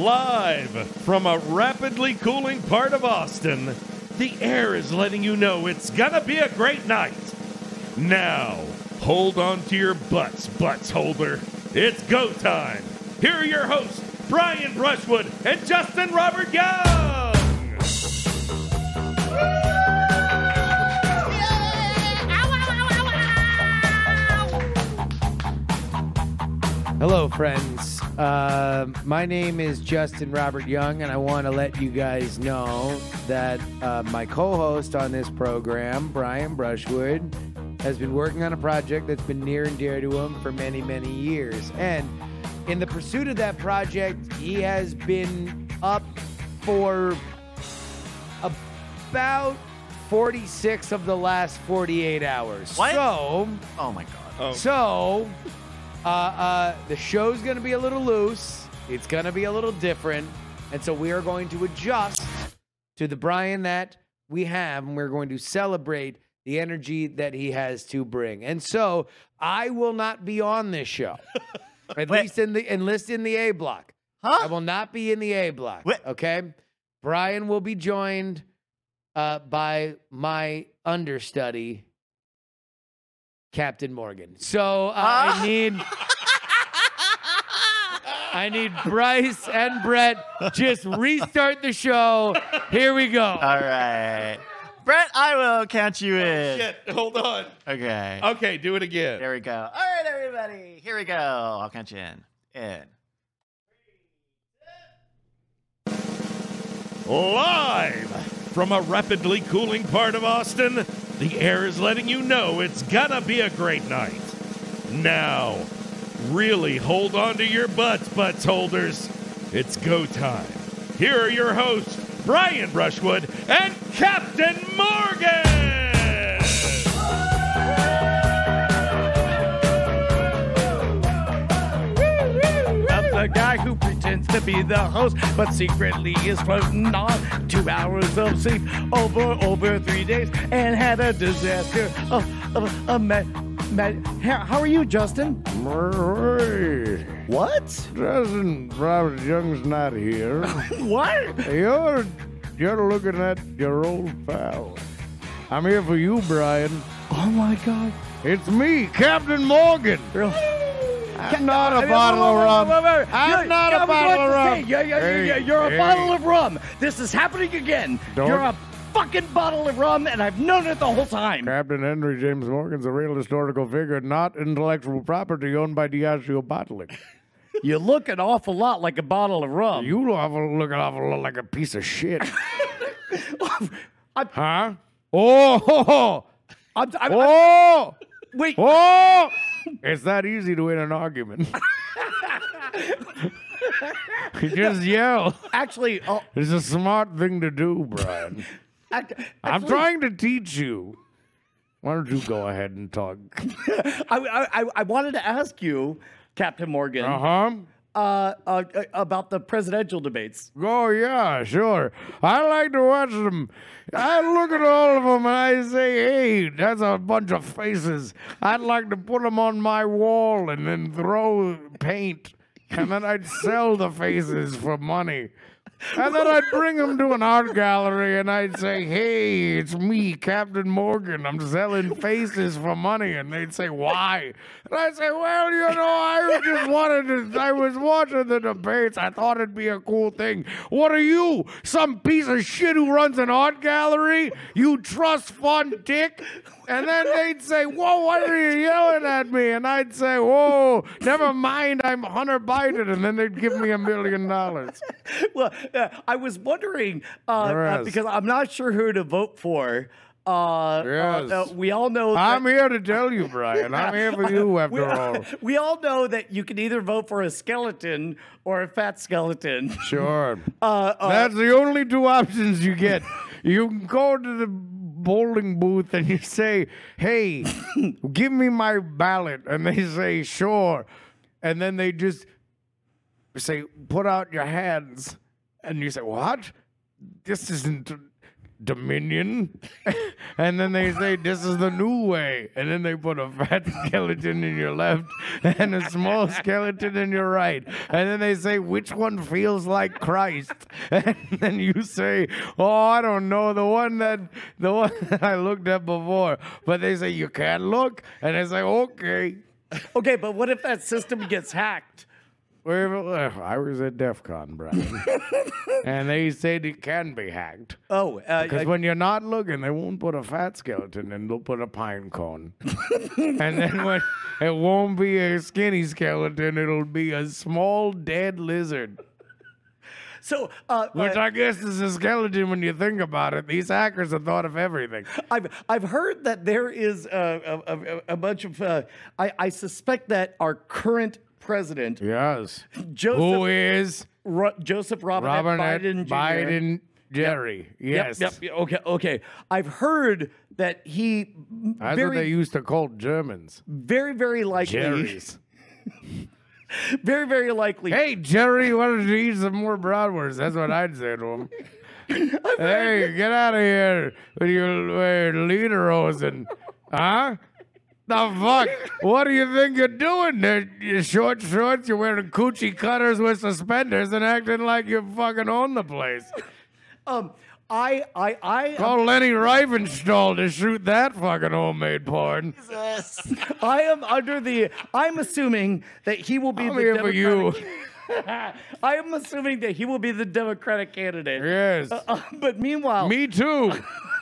[0.00, 3.74] Live from a rapidly cooling part of Austin,
[4.16, 7.12] the air is letting you know it's gonna be a great night.
[7.98, 8.64] Now,
[9.02, 11.38] hold on to your butts, butts holder.
[11.74, 12.82] It's go time.
[13.20, 14.00] Here are your hosts,
[14.30, 17.36] Brian Brushwood and Justin Robert Young.
[26.98, 27.79] Hello, friends.
[28.20, 33.00] Uh, my name is Justin Robert Young, and I want to let you guys know
[33.26, 37.34] that uh, my co host on this program, Brian Brushwood,
[37.80, 40.82] has been working on a project that's been near and dear to him for many,
[40.82, 41.72] many years.
[41.78, 42.06] And
[42.68, 46.04] in the pursuit of that project, he has been up
[46.60, 47.16] for
[48.42, 49.56] about
[50.10, 52.76] 46 of the last 48 hours.
[52.76, 52.92] What?
[52.92, 53.48] So.
[53.78, 54.34] Oh my god.
[54.38, 55.30] Oh, So,
[56.04, 58.66] uh, uh, the show's going to be a little loose.
[58.88, 60.28] It's going to be a little different.
[60.72, 62.22] And so we are going to adjust
[62.96, 63.96] to the Brian that
[64.28, 68.44] we have, and we're going to celebrate the energy that he has to bring.
[68.44, 71.16] And so I will not be on this show,
[71.96, 72.22] at Wait.
[72.22, 73.92] least in the, enlist in the A block.
[74.22, 74.38] Huh?
[74.42, 75.84] I will not be in the A block.
[75.84, 76.06] What?
[76.06, 76.42] Okay.
[77.02, 78.42] Brian will be joined
[79.14, 81.84] uh, by my understudy,
[83.52, 84.36] Captain Morgan.
[84.38, 85.42] So uh, Ah.
[85.42, 85.80] I need
[88.32, 90.16] I need Bryce and Brett
[90.54, 92.34] just restart the show.
[92.70, 93.22] Here we go.
[93.24, 94.38] All right.
[94.84, 96.58] Brett, I will count you in.
[96.58, 96.76] shit.
[96.90, 97.46] Hold on.
[97.66, 98.20] Okay.
[98.22, 99.18] Okay, do it again.
[99.20, 99.52] There we go.
[99.52, 100.80] All right, everybody.
[100.82, 101.14] Here we go.
[101.14, 102.24] I'll count you in.
[102.54, 102.84] In.
[107.06, 110.84] Live from a rapidly cooling part of Austin,
[111.20, 114.20] the air is letting you know it's gonna be a great night.
[114.90, 115.58] Now,
[116.28, 119.08] really hold on to your butts, butts holders.
[119.52, 120.46] It's go time.
[120.98, 125.99] Here are your hosts, Brian Brushwood and Captain Morgan.
[133.20, 137.68] I'm the guy who pretends to be the host, but secretly is floating on two
[137.68, 138.62] hours of sleep
[138.94, 141.92] over over three days and had a disaster.
[142.10, 142.24] Oh,
[142.56, 143.26] oh, oh Matt,
[143.72, 145.34] Matt, how, how are you, Justin?
[147.26, 147.66] What?
[147.94, 150.46] Justin Robert Young's not here.
[150.78, 151.46] What?
[151.46, 152.06] You're
[152.56, 154.78] you're looking at your old pal.
[155.50, 156.70] I'm here for you, Brian.
[157.10, 157.92] Oh my God!
[158.24, 160.00] It's me, Captain Morgan.
[161.22, 161.36] Ah.
[161.36, 162.70] I'm not a bottle of rum.
[163.12, 164.64] I'm not a bottle of rum.
[164.66, 166.58] Yeah, yeah, Hey, yeah, you're a bottle of rum.
[166.78, 168.00] This is happening again.
[168.16, 168.56] You're a
[168.92, 171.44] fucking bottle of rum, and I've known it the whole time.
[171.44, 176.88] Captain Henry James Morgan's a real historical figure, not intellectual property owned by Diageo Bottling.
[177.62, 179.84] You look an awful lot like a bottle of rum.
[179.84, 182.22] You look an awful lot like a piece of shit.
[183.42, 183.70] I'm-
[184.30, 184.74] huh?
[185.12, 186.24] Oh,
[186.76, 187.94] I'm, I'm, I'm- oh,
[188.34, 188.54] wait.
[188.56, 189.28] oh!
[189.82, 191.48] It's that easy to win an argument.
[194.40, 195.34] you just yell.
[195.52, 198.44] Actually, oh, It's a smart thing to do, Brian.
[198.92, 199.06] I'm
[199.44, 200.96] actually, trying to teach you.
[201.80, 203.18] Why don't you go ahead and talk?
[204.10, 205.98] I, I, I wanted to ask you,
[206.34, 207.50] Captain Morgan, Uh huh.
[207.94, 208.64] Uh, uh,
[208.94, 210.52] about the presidential debates.
[210.60, 211.92] Oh yeah, sure.
[212.22, 213.50] I like to watch them.
[213.92, 218.14] I look at all of them and I say, "Hey, that's a bunch of faces.
[218.40, 222.34] I'd like to put them on my wall and then throw paint,
[222.70, 225.30] and then I'd sell the faces for money."
[225.96, 230.14] And then I'd bring him to an art gallery and I'd say, Hey, it's me,
[230.14, 231.24] Captain Morgan.
[231.24, 233.14] I'm selling faces for money.
[233.14, 234.32] And they'd say, Why?
[234.70, 238.98] And I'd say, Well, you know, I just wanted to, I was watching the debates.
[238.98, 240.44] I thought it'd be a cool thing.
[240.68, 241.46] What are you?
[241.62, 244.32] Some piece of shit who runs an art gallery?
[244.54, 246.22] You trust fund dick?
[246.70, 249.50] And then they'd say, Whoa, why are you yelling at me?
[249.50, 252.92] And I'd say, Whoa, never mind, I'm Hunter Biden.
[252.92, 254.80] And then they'd give me a million dollars.
[255.34, 259.88] Well, uh, I was wondering uh, uh, because I'm not sure who to vote for.
[260.26, 261.30] Uh, uh, Yes.
[261.32, 262.12] uh, we all know.
[262.14, 263.74] that- I'm here to tell you, Brian.
[263.74, 265.24] I'm here for you we, after all.
[265.40, 269.70] we all know that you can either vote for a skeleton or a fat skeleton.
[269.86, 270.38] Sure.
[270.62, 273.02] Uh, uh, That's the only two options you get.
[273.42, 274.46] You can go to the
[275.02, 276.66] bowling booth and you say,
[276.96, 277.44] hey,
[278.12, 279.42] give me my ballot.
[279.46, 280.86] And they say, sure.
[281.42, 282.26] And then they just
[283.36, 285.16] say, put out your hands.
[285.62, 286.52] And you say, what?
[287.24, 287.92] This isn't.
[288.62, 289.58] Dominion.
[290.38, 292.50] and then they say, this is the new way.
[292.54, 295.04] And then they put a fat skeleton in your left
[295.42, 297.64] and a small skeleton in your right.
[297.88, 300.52] And then they say, which one feels like Christ?
[300.90, 302.28] And then you say,
[302.58, 304.20] oh, I don't know, the one that
[304.58, 306.38] the one that I looked at before.
[306.66, 308.02] But they say you can't look.
[308.20, 309.36] And I say, okay.
[309.94, 312.06] Okay, but what if that system gets hacked?
[312.66, 315.02] I was at DEF CON, Brian.
[315.84, 317.76] and they said it can be hacked.
[317.88, 321.38] Oh, uh, Because when you're not looking, they won't put a fat skeleton in, they'll
[321.38, 322.52] put a pine cone.
[323.16, 324.02] and then when
[324.40, 328.98] it won't be a skinny skeleton, it'll be a small dead lizard.
[330.20, 333.46] so uh, Which uh, I guess is a skeleton when you think about it.
[333.46, 335.06] These hackers have thought of everything.
[335.30, 338.60] I've I've heard that there is a, a, a, a bunch of.
[338.60, 338.82] Uh,
[339.18, 341.18] I, I suspect that our current
[341.54, 342.62] president, Yes.
[342.92, 346.14] Joseph Who is Ro- Joseph Robinette Robinette Biden, Jr.
[346.14, 346.80] Biden
[347.10, 347.58] Jerry?
[347.80, 348.20] Yep, Yes.
[348.20, 348.78] Yep, yep, Okay.
[348.86, 349.20] Okay.
[349.50, 351.34] I've heard that he
[351.78, 353.64] That's very, what they used to call Germans.
[353.66, 355.38] very, very likely, Jerry's.
[357.02, 357.90] very, very likely.
[357.90, 360.36] Hey, Jerry, why don't you eat some more bratwurst?
[360.36, 361.48] That's what I'd say to him.
[362.08, 366.46] hey, get out of here with your uh, lederhosen.
[366.92, 367.36] Huh?
[368.10, 368.68] The fuck?
[369.02, 370.42] What do you think you're doing?
[370.80, 375.74] You're short shorts, you're wearing coochie cutters with suspenders and acting like you fucking own
[375.74, 376.24] the place.
[377.06, 377.30] Um,
[377.70, 382.52] I, I, I, Call Leni Riefenstahl to shoot that fucking homemade porn.
[382.58, 383.32] Jesus.
[383.62, 384.70] I am under the.
[384.92, 387.54] I'm assuming that he will be I'm the here for you.
[388.26, 391.44] I am assuming that he will be the Democratic candidate.
[391.44, 391.92] Yes.
[391.92, 393.72] Uh, but meanwhile, Me too.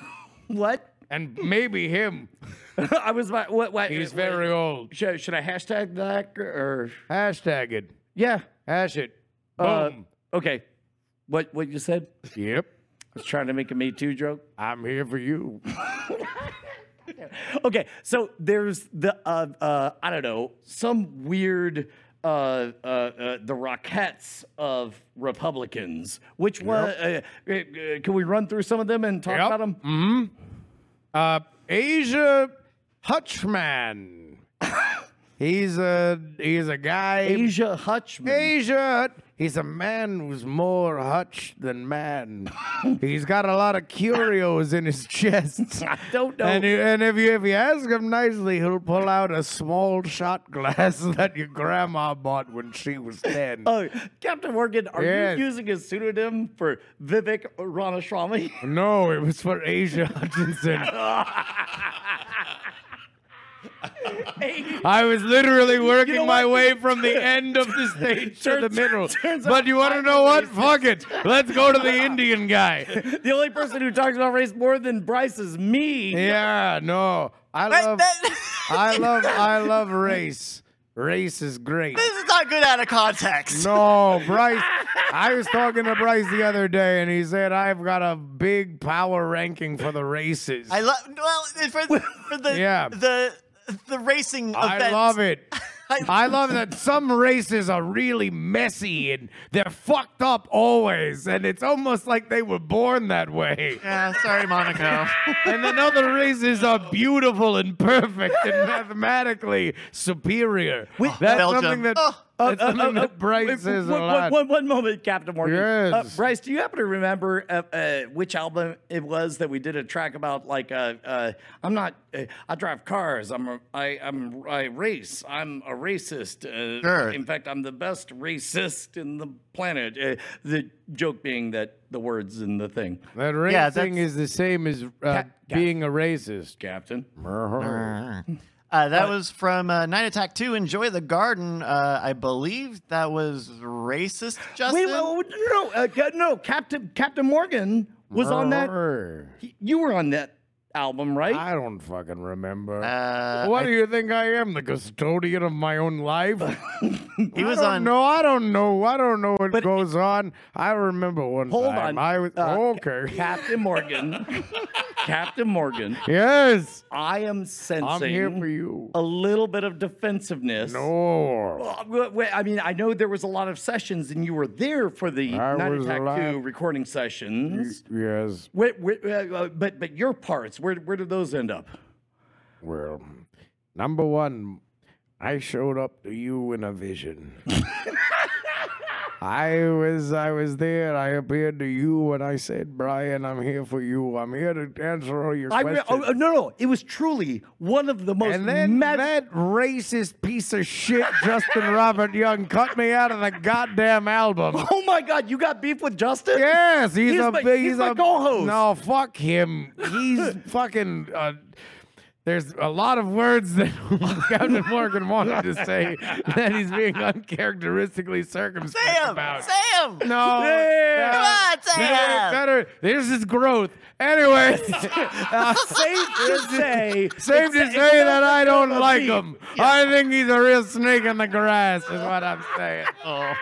[0.48, 0.92] what?
[1.08, 2.28] And maybe him.
[3.02, 3.72] I was about what?
[3.72, 4.94] what He's very old.
[4.94, 6.90] Should, should I hashtag that or?
[7.10, 7.90] Hashtag it.
[8.14, 8.40] Yeah.
[8.66, 9.16] Hash it.
[9.58, 10.06] Uh, Boom.
[10.32, 10.62] okay.
[11.28, 12.06] What what you said?
[12.34, 12.64] Yep.
[12.66, 14.40] I was trying to make a Me Too joke.
[14.56, 15.60] I'm here for you.
[17.64, 21.88] Okay, so there's the uh, uh, I don't know some weird
[22.22, 26.20] uh, uh, uh, the Rockettes of Republicans.
[26.36, 26.84] Which one?
[26.90, 29.46] Uh, uh, uh, can we run through some of them and talk Yep.
[29.46, 30.30] about them?
[31.14, 31.40] Uh,
[31.70, 32.50] Asa
[33.08, 34.36] Hutchman.
[35.38, 37.34] he's a he's a guy.
[37.42, 38.60] Asa Hutchman.
[38.60, 39.10] Asa.
[39.38, 42.50] He's a man who's more hutch than man.
[43.00, 45.82] he's got a lot of curios in his chest.
[45.88, 46.44] I don't know.
[46.44, 50.50] And, and if you if you ask him nicely, he'll pull out a small shot
[50.50, 53.62] glass that your grandma bought when she was ten.
[53.64, 53.88] Oh,
[54.20, 55.38] Captain Morgan, are Yes.
[55.38, 58.52] you using a pseudonym for Vivek Ramaswamy?
[58.64, 60.82] no, it was for Asa Hutchinson.
[64.84, 68.60] I was literally working know my way from the end of the stage to the
[68.62, 69.08] Turns- middle.
[69.08, 70.44] turns But you want to know what?
[70.44, 70.54] racist.
[70.54, 71.04] Fuck it.
[71.24, 72.84] Let's go to the Indian guy.
[72.84, 76.12] the only person who talks about race more than Bryce is me.
[76.12, 77.32] Yeah, no.
[77.54, 78.00] I love
[78.70, 80.62] I love I love race.
[80.94, 81.96] Race is great.
[81.96, 83.64] this is not good out of context.
[83.64, 84.60] No, Bryce.
[85.12, 88.80] I was talking to Bryce the other day, and he said I've got a big
[88.80, 90.68] power ranking for the races.
[90.72, 92.88] I love well for, for the Yeah.
[92.88, 93.32] the
[93.88, 94.92] the racing I events.
[94.92, 95.54] love it.
[96.06, 101.62] I love that some races are really messy and they're fucked up always, and it's
[101.62, 103.78] almost like they were born that way.
[103.82, 105.06] Yeah, sorry, Monaco.
[105.46, 110.88] And then other races are beautiful and perfect and mathematically superior.
[110.98, 111.62] That's Belgium.
[111.62, 112.16] something that, Oh.
[112.38, 114.32] That's something Uh, uh, Bryce wait, says a one- lot.
[114.32, 115.56] one- one moment, Captain Morgan.
[115.56, 115.92] Yes.
[115.92, 119.58] Uh, Bryce, do you happen to remember uh, uh, which album it was that we
[119.58, 120.46] did a track about?
[120.46, 121.94] Like, uh, uh, I'm not.
[122.14, 123.30] Uh, I drive cars.
[123.30, 123.48] I'm.
[123.48, 123.98] A, I.
[124.02, 124.42] I'm.
[124.48, 125.22] I race.
[125.28, 126.44] I'm a racist.
[126.46, 127.10] Uh, Sure.
[127.10, 129.98] In fact, I'm the best racist in the planet.
[129.98, 132.98] Uh, the joke being that the words in the thing.
[133.16, 136.58] That Yeah, racing that's- is the same as uh, Ca- being a racist.
[136.58, 137.04] Captain.
[138.70, 141.62] Uh, that was from uh, Night Attack 2, Enjoy the Garden.
[141.62, 144.86] Uh, I believe that was racist, Justin.
[144.86, 148.68] Wait, wait, wait, no, uh, no, Captain Captain Morgan was on that.
[149.60, 150.34] You were on that
[150.74, 151.34] album, right?
[151.34, 152.82] I don't fucking remember.
[152.84, 156.38] Uh, what I- do you think I am, the custodian of my own life?
[157.34, 157.84] he was I don't on.
[157.84, 158.02] know.
[158.02, 158.84] I don't know.
[158.84, 160.34] I don't know what But- goes on.
[160.54, 161.96] I remember one Hold time.
[161.96, 161.98] on.
[161.98, 163.14] I was Uh, okay.
[163.16, 164.44] Captain Morgan.
[165.08, 165.96] Captain Morgan.
[166.06, 168.90] yes, I am sensing I'm here for you.
[168.94, 170.72] a little bit of defensiveness.
[170.72, 171.60] No,
[172.32, 175.10] I mean, I know there was a lot of sessions, and you were there for
[175.10, 176.32] the I Night was Attack alive.
[176.34, 177.84] 2 recording sessions.
[177.90, 178.50] yes.
[178.56, 178.64] Uh,
[179.08, 181.66] uh, but but your parts, where where did those end up?
[182.60, 183.00] Well,
[183.74, 184.60] number one,
[185.20, 187.32] I showed up to you in a vision.
[189.20, 190.96] I was I was there.
[190.96, 194.16] I appeared to you and I said, Brian, I'm here for you.
[194.16, 196.04] I'm here to answer all your I re- questions.
[196.06, 196.52] oh, no, no.
[196.58, 201.72] It was truly one of the most and then that racist piece of shit, Justin
[201.72, 204.54] Robert Young, cut me out of the goddamn album.
[204.70, 206.38] Oh my God, you got beef with Justin?
[206.38, 207.60] Yes, he's, He's a my- big.
[207.60, 208.46] he's my a, co-host.
[208.46, 209.72] No, fuck him.
[209.90, 211.08] He's fucking.
[211.14, 211.32] Uh,
[212.28, 213.72] there's a lot of words that
[214.28, 215.96] Captain Morgan wanted to say
[216.34, 219.44] that he's being uncharacteristically circumspect Sam, about.
[219.44, 219.98] Sam.
[220.06, 221.10] No, Yeah.
[221.12, 222.32] Come on, Sam.
[222.32, 222.58] better.
[222.58, 223.70] Uh, this is growth.
[224.00, 224.78] Anyway, Safe
[226.16, 227.08] to say.
[227.18, 229.36] same to say that I don't like him.
[229.58, 231.84] I think he's a real snake in the grass.
[231.84, 232.86] Is what I'm saying.
[233.04, 233.32] Oh,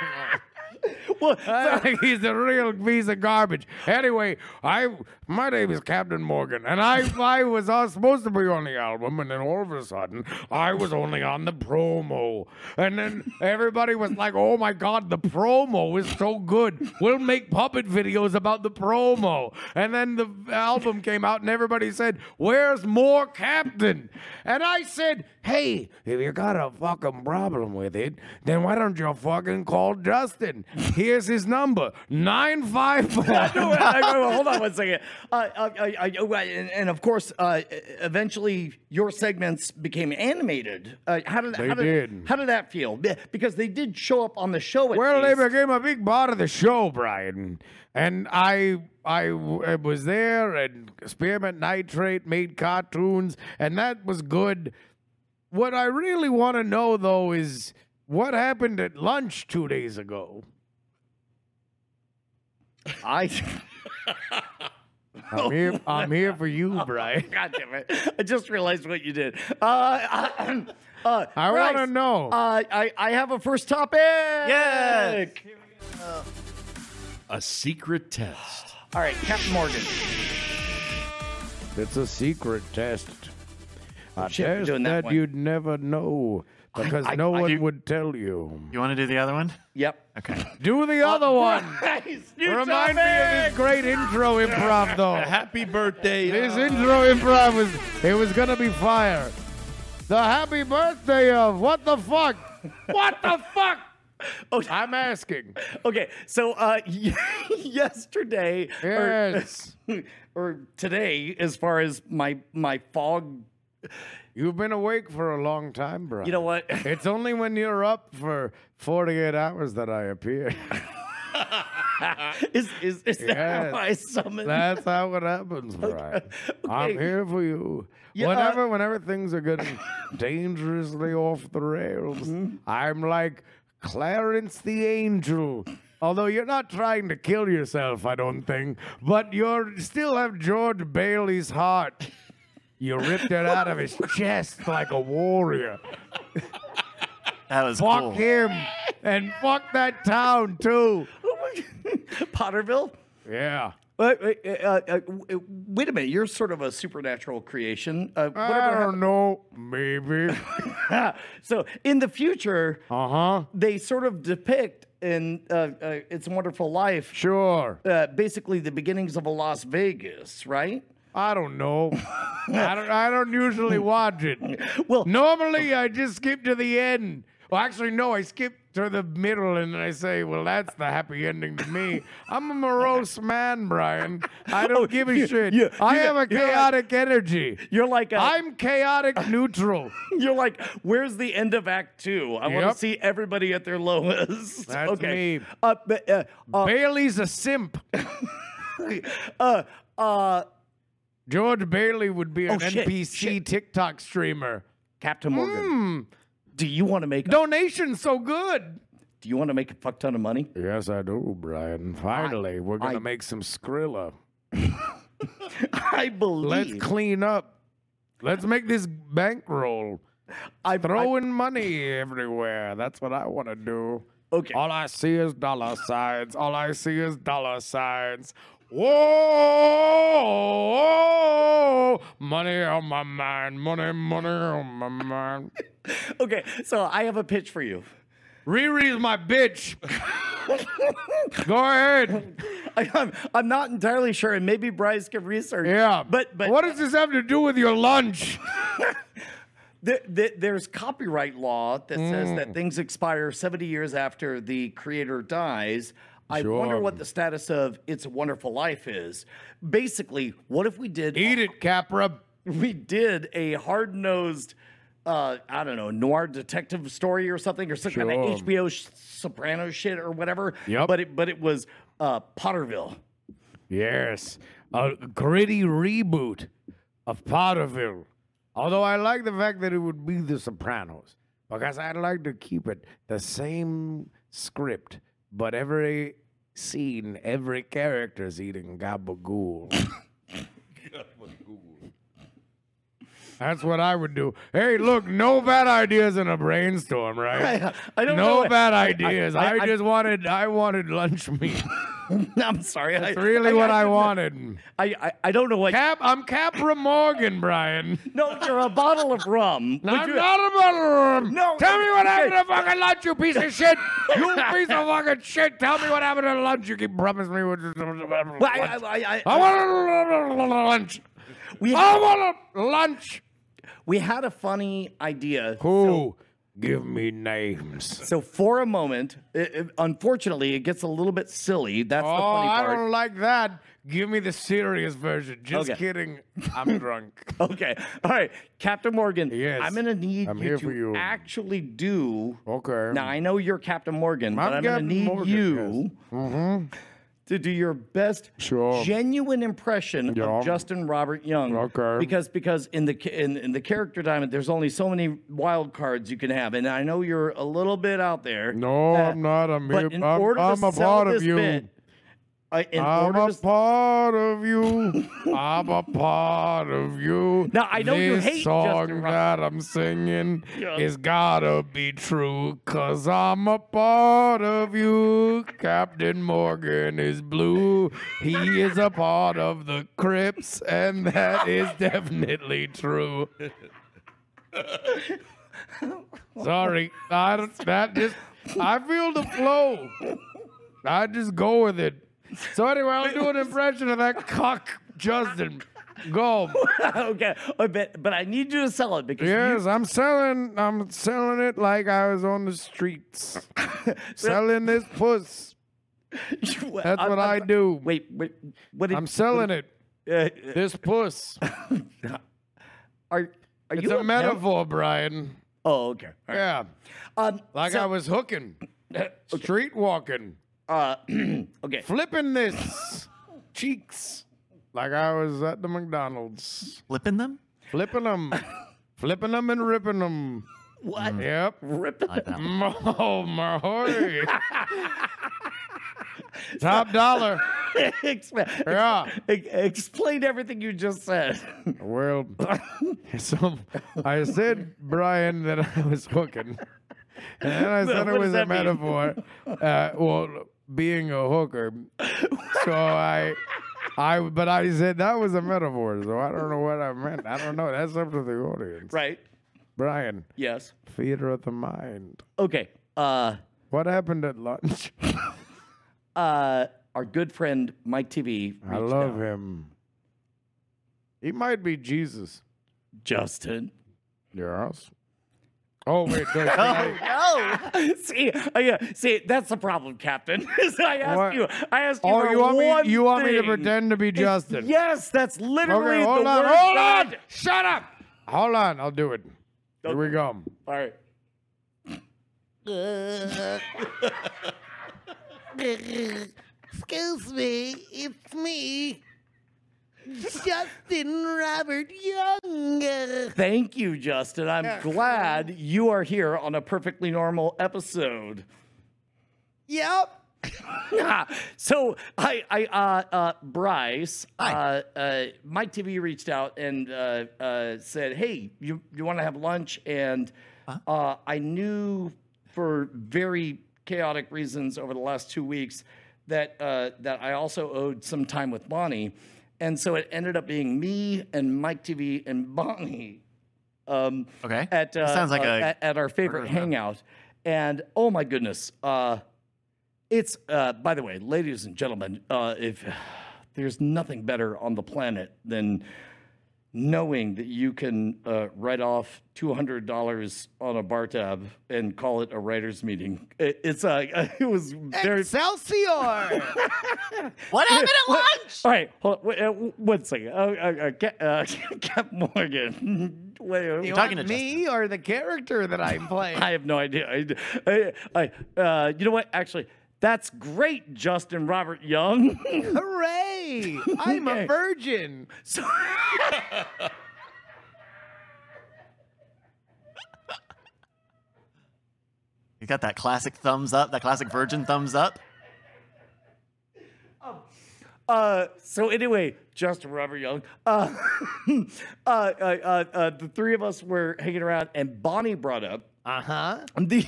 [1.20, 3.66] Well, I think he's a real piece of garbage.
[3.86, 4.88] Anyway, I
[5.28, 8.76] my name is Captain Morgan, and I I was uh, supposed to be on the
[8.76, 13.32] album, and then all of a sudden I was only on the promo, and then
[13.40, 16.92] everybody was like, "Oh my God, the promo is so good.
[17.00, 21.90] We'll make puppet videos about the promo." And then the album came out, and everybody
[21.90, 24.08] said, "Where's more Captain?"
[24.44, 28.14] And I said, "Hey, if you got a fucking problem with it,
[28.44, 30.64] then why don't you fucking call Justin?
[30.94, 33.24] Here's his number: nine five four.
[33.24, 35.00] No, wait, I- I- hold on one second.
[35.32, 37.62] Uh, uh, I, I, oh, and, and of course, uh,
[38.00, 40.98] eventually your segments became animated.
[41.06, 42.22] Uh, how did They how did.
[42.26, 42.96] How did that feel?
[43.32, 44.92] Because they did show up on the show.
[44.92, 45.52] At Well, they least.
[45.52, 47.60] became a big part of the show, Brian.
[47.94, 54.72] And I, I was there, and Spearmint Nitrate made cartoons, and that was good.
[55.50, 57.72] What I really want to know, though, is
[58.06, 60.44] what happened at lunch two days ago.
[63.02, 63.30] I.
[65.30, 65.80] I'm here.
[65.86, 67.24] I'm here for you, Brian.
[67.30, 68.14] God damn it!
[68.18, 69.36] I just realized what you did.
[69.60, 70.64] Uh,
[71.04, 72.30] uh, I want to know.
[72.30, 73.98] Uh, I I have a first topic.
[73.98, 75.28] Yes.
[77.28, 78.74] A secret test.
[78.94, 79.80] All right, Captain Morgan.
[81.76, 83.08] It's a secret test.
[84.16, 86.44] A shit, we're test doing that that you'd never know
[86.84, 88.60] because I- no I- one you- would tell you.
[88.72, 89.52] you want to do the other one?
[89.74, 90.02] Yep.
[90.18, 90.42] Okay.
[90.62, 91.64] Do the other one.
[91.82, 92.32] Nice.
[92.38, 95.14] New Remind me of this great intro improv, though.
[95.36, 96.30] Happy birthday.
[96.30, 97.70] This intro improv was
[98.04, 99.30] it was gonna be fire.
[100.08, 102.36] The happy birthday of what the fuck?
[102.90, 103.78] What the fuck?
[104.50, 105.54] Oh, I'm asking.
[105.84, 106.78] Okay, so uh,
[107.58, 109.76] yesterday, Yes.
[109.86, 110.02] or,
[110.34, 113.42] or today, as far as my my fog,
[114.36, 116.26] You've been awake for a long time, bro.
[116.26, 116.66] you know what?
[116.84, 120.54] It's only when you're up for 48 hours that I appear.
[122.52, 123.72] is is is that Yes.
[123.72, 124.46] how I summon?
[124.46, 126.22] That's how it happens, Brian.
[126.68, 127.88] I'm here for you.
[128.12, 129.78] Yeah, uh, whenever, whenever things are getting
[130.16, 132.56] dangerously off the rails, Mm-hmm.
[132.66, 133.42] I'm like
[133.80, 135.64] Clarence the Angel.
[136.02, 140.92] Although you're not trying to kill yourself, I don't think, but you still have George
[140.92, 142.10] Bailey's heart.
[142.78, 145.78] You ripped it out of his chest like a warrior.
[147.48, 148.10] That was Fuck cool.
[148.12, 148.50] him
[149.02, 151.06] and fuck that town too.
[152.32, 152.92] Potterville.
[153.30, 153.72] Yeah.
[153.98, 155.00] Wait, wait, uh, uh,
[155.68, 158.12] wait a minute, you're sort of a supernatural creation.
[158.14, 159.40] Uh, I don't know.
[159.56, 160.36] Maybe.
[161.42, 163.44] so in the future, Uh huh.
[163.54, 167.80] they sort of depict in uh, uh, It's a Wonderful Life, Sure.
[167.86, 170.82] uh, basically the beginnings of a Las Vegas, right?
[171.16, 171.90] I don't know.
[172.48, 172.90] I don't.
[172.90, 174.38] I don't usually watch it.
[174.88, 177.24] Well, Normally, I just skip to the end.
[177.50, 178.12] Well, actually, no.
[178.12, 182.02] I skip to the middle, and I say, "Well, that's the happy ending to me."
[182.28, 184.22] I'm a morose man, Brian.
[184.48, 185.54] I don't give a Oh, you- shit.
[185.54, 187.56] you- I have a like- chaotic energy.
[187.70, 189.90] You're like a, I'm chaotic neutral.
[190.12, 192.36] You're like, where's the end of Act Two?
[192.36, 194.66] I want to see everybody at their lowest.
[194.68, 195.38] That's okay.
[195.38, 195.44] me.
[195.62, 197.78] Uh, but, uh, uh, Bailey's a simp.
[199.40, 199.62] uh,
[199.98, 200.42] uh,
[201.28, 203.46] George Bailey would be an Oh, shit, NPC shit.
[203.46, 204.64] TikTok streamer.
[205.00, 206.00] Captain Morgan, Hmm.
[206.54, 207.26] do you want to make?
[207.26, 208.80] Donation's so good.
[209.20, 210.50] Do you want to make a fuck ton of money?
[210.54, 211.94] Yes, I do, Brian.
[211.94, 214.12] Finally, we're gonna I- make some Skrilla.
[215.72, 216.50] I believe.
[216.70, 217.60] Let's clean up.
[218.22, 220.00] Let's make this bankroll.
[220.64, 222.74] I, Throwing money everywhere.
[222.74, 224.02] That's what I want to do.
[224.32, 224.54] Okay.
[224.54, 226.34] All I see is dollar signs.
[226.34, 228.34] All I see is dollar signs.
[230.76, 232.00] Whoa!
[232.18, 233.60] Money on my mind.
[233.60, 235.50] Money, money on my mind.
[236.20, 236.42] okay.
[236.64, 237.84] So I have a pitch for you.
[238.46, 239.76] Riri's my bitch.
[241.46, 242.40] Go ahead.
[242.76, 245.66] I, I'm, I'm not entirely sure, and maybe Bryce can research.
[245.66, 246.04] Yeah.
[246.08, 248.38] But but what does this have to do with your lunch?
[249.84, 252.36] th- th- there's copyright law that says Mm.
[252.36, 255.92] that things expire 70 years after the creator dies.
[256.28, 259.26] I wonder what the status of It's a Wonderful Life is.
[259.68, 262.18] Basically, what if we did Eat it, Capra.
[262.44, 264.54] we did a hard nosed,
[265.04, 268.86] uh, I don't know, noir detective story or something, or some kind of HBO sh-
[268.94, 270.54] Soprano shit or whatever.
[270.66, 270.88] Yep.
[270.88, 271.66] But it but it was
[272.00, 272.96] uh, Potterville.
[273.68, 274.38] Yes,
[274.72, 276.48] a gritty reboot
[277.06, 278.04] of Potterville.
[278.54, 281.14] Although I like the fact that it would be The Sopranos,
[281.50, 284.98] because I'd like to keep it the same script,
[285.32, 286.14] but every
[286.54, 289.70] scene, every character's eating gabagool.
[293.38, 294.32] That's what I would do.
[294.52, 297.62] Hey, look, no bad ideas in a brainstorm, right?
[297.96, 298.48] I don't no know.
[298.48, 299.34] bad ideas.
[299.34, 301.62] I, I- I- just wanted, I wanted lunch meat.
[302.36, 302.98] I'm sorry.
[302.98, 304.58] That's really what I wanted.
[304.78, 305.72] I, I I don't know what.
[305.72, 307.98] Cap, I'm Capra Morgan, Brian.
[308.14, 309.80] no, you're a bottle of rum.
[309.82, 311.30] Would I'm you- not a butler.
[311.30, 313.78] No, Tell me what happened to fucking lunch, you piece of shit.
[314.16, 315.58] You piece of fucking shit.
[315.58, 316.68] Tell me what happened to lunch.
[316.68, 317.60] You keep promising me what.
[317.76, 321.00] Well, I, I, I, I I, want a lunch.
[321.60, 323.22] we, I want a lunch.
[323.84, 325.56] we had a funny idea.
[325.60, 326.16] Who?
[326.58, 327.84] Give me names.
[328.08, 331.82] So for a moment, it, it- unfortunately, it gets a little bit silly.
[331.82, 332.76] That's the Oh, funny I part.
[332.78, 333.62] don't like that.
[333.86, 335.38] Give me the serious version.
[335.42, 335.78] Just Okay.
[335.78, 336.20] kidding.
[336.56, 337.20] I'm drunk.
[337.40, 337.76] Okay.
[338.02, 338.32] All right.
[338.58, 339.30] Captain Morgan.
[339.32, 339.60] Yes.
[339.62, 340.96] I'm going to need I'm you here to for you.
[340.96, 342.38] actually do.
[342.48, 342.90] Okay.
[342.94, 345.90] Now, I know you're Captain Morgan, but I'm I'm going to Captain need Morgan, you
[346.12, 346.64] mm-hmm.
[347.26, 348.82] To do your best Sure.
[348.84, 350.24] genuine impression Yeah.
[350.24, 351.56] of Justin Robert Young.
[351.56, 351.96] Okay.
[351.98, 356.10] Because because in the in, in the character diamond, there's only so many wild cards
[356.10, 358.52] you can have, and I know you're a little bit out there.
[358.52, 359.50] No, Uh, I'm not.
[359.50, 359.88] I'm, but here.
[359.90, 361.36] in I'm, order I'm a sell part of you.
[361.36, 361.66] bit,
[362.52, 365.08] uh, in I'm order a to part of you.
[365.34, 367.50] I'm a part of you.
[367.52, 370.76] Now, I know you this hate song Justin that I'm singing Yeah.
[370.78, 375.44] is gotta be true, cause I'm a part of you.
[375.58, 377.90] Captain Morgan is blue.
[378.22, 383.28] He is a part of the Crips, and that is definitely true.
[386.42, 388.14] Sorry, I don't, that just
[388.60, 389.88] I feel the flow.
[390.84, 392.05] I just go with it.
[392.54, 395.62] So anyway, I'll do an impression of that cock, Justin.
[396.12, 396.50] Go.
[396.94, 400.52] okay, uh, but but I need you to sell it because Yes, I'm selling.
[400.58, 403.38] I'm selling it like I was on the streets,
[404.14, 405.54] selling this puss.
[406.12, 407.80] you, That's I'm- what I I'm- do.
[407.82, 408.32] Wait, wait,
[408.74, 408.88] what?
[408.88, 409.64] Did, I'm selling it.
[410.08, 411.38] Uh, This puss.
[411.42, 412.20] are
[413.10, 413.30] are
[413.70, 415.34] It's you a metaphor, Brian.
[415.64, 416.06] Oh, okay.
[416.06, 416.36] All right.
[416.36, 416.64] Yeah,
[417.16, 418.54] Um, like so- I was hooking,
[419.28, 420.36] street walking,
[420.68, 420.96] Uh,
[421.64, 421.80] okay.
[421.82, 423.08] flipping this
[423.54, 424.24] cheeks,
[424.72, 427.38] like I was at the McDonald's, Flipping them?
[427.70, 428.32] flipping them,
[428.96, 430.44] flipping them and ripping them.
[430.82, 431.18] What?
[431.18, 431.56] Yep.
[431.62, 432.94] Rip I like that.
[432.98, 433.58] Oh, my
[436.60, 437.40] Top dollar.
[438.02, 439.10] Explain, Yeah.
[439.28, 441.40] ex- explain everything you just said.
[441.80, 442.26] Well,
[443.18, 443.58] so
[444.04, 446.58] I said, Brian, that I was hooking.
[447.40, 448.48] And then I said What it was a mean?
[448.48, 449.14] metaphor.
[449.46, 450.28] Uh, well,
[450.74, 451.72] being a hooker.
[452.64, 453.34] So I,
[453.96, 456.02] I, but I said that was a metaphor.
[456.02, 457.26] So I don't know what I meant.
[457.26, 457.70] I don't know.
[457.70, 458.92] That's up to the audience.
[458.92, 459.18] right.
[459.76, 460.72] Brian, Yes.
[460.86, 462.22] theater of the mind.
[462.38, 462.68] Okay.
[462.96, 463.36] Uh,
[463.68, 464.90] What happened at lunch?
[466.16, 468.56] uh, our good friend Mike TV.
[468.70, 469.20] I love out.
[469.22, 469.66] him.
[471.20, 472.40] He might be Jesus.
[473.04, 473.70] Justin.
[474.32, 474.90] Yes.
[475.88, 480.46] Oh wait, no, I- Oh, see, uh, yeah, see, that's the problem, Captain.
[480.80, 481.34] I asked What?
[481.34, 481.46] you.
[481.70, 482.10] I asked you.
[482.10, 482.90] oh, you want one me?
[482.92, 484.66] You want me to pretend to be Justin?
[484.66, 487.14] Yes, that's literally Okay, hold the on, word hold that- on.
[487.28, 487.84] Shut up.
[488.28, 489.22] Hold on, I'll do it.
[489.84, 490.36] Here we go.
[490.66, 490.92] All right.
[496.72, 499.02] Excuse me, it's me,
[500.44, 502.80] Justin Robert Young.
[503.30, 504.48] Thank you, Justin.
[504.48, 508.44] I'm glad you are here on a perfectly normal episode.
[509.66, 510.22] Yep.
[511.56, 517.78] so I, I, uh, uh, Bryce, uh, uh, Mike TV reached out and uh, uh,
[517.78, 520.30] said, "Hey, you you want to have lunch?" And
[520.86, 522.12] uh, I knew
[522.44, 525.84] for very chaotic reasons over the last two weeks
[526.28, 529.12] that uh, that I also owed some time with Bonnie,
[529.60, 533.22] and so it ended up being me and Mike TV and Bonnie
[533.88, 534.66] um, Okay.
[534.70, 537.02] at uh, Sounds like uh, a at, at our favorite hangout,
[537.44, 539.18] and oh my goodness, uh,
[540.10, 542.84] it's uh, by the way, ladies and gentlemen, uh, if
[543.54, 545.84] there's nothing better on the planet than
[546.76, 551.96] knowing that you can uh, write off two hundred dollars on a bar tab and
[551.96, 553.26] call it a writers' meeting.
[553.38, 554.04] It, it's uh,
[554.38, 555.20] it was very.
[555.20, 556.42] Excelsior!
[557.50, 558.60] What happened at lunch?
[558.64, 560.28] All right, hold, wait, uh, one second.
[560.28, 561.44] Uh, uh, uh, Cap, uh,
[561.80, 563.34] Cap Morgan.
[563.40, 566.38] Wait, you talking want to me or the character that I'm playing?
[566.38, 567.06] I have no idea.
[567.06, 569.28] I, I, I, uh, you know what?
[569.32, 569.66] Actually,
[570.06, 572.36] that's great, Justin Robert Young.
[572.46, 573.76] Hooray!
[573.98, 575.26] I'm a virgin.
[575.42, 575.66] so,
[582.60, 585.18] You got that classic thumbs up, that classic virgin thumbs up.
[588.08, 590.42] uh, so anyway, Justin Robert Young.
[590.64, 590.94] Uh,
[591.48, 591.60] uh,
[592.06, 592.12] uh,
[592.44, 596.58] uh, uh, the three of us were hanging around, and Bonnie brought up Uh huh.
[596.78, 597.04] the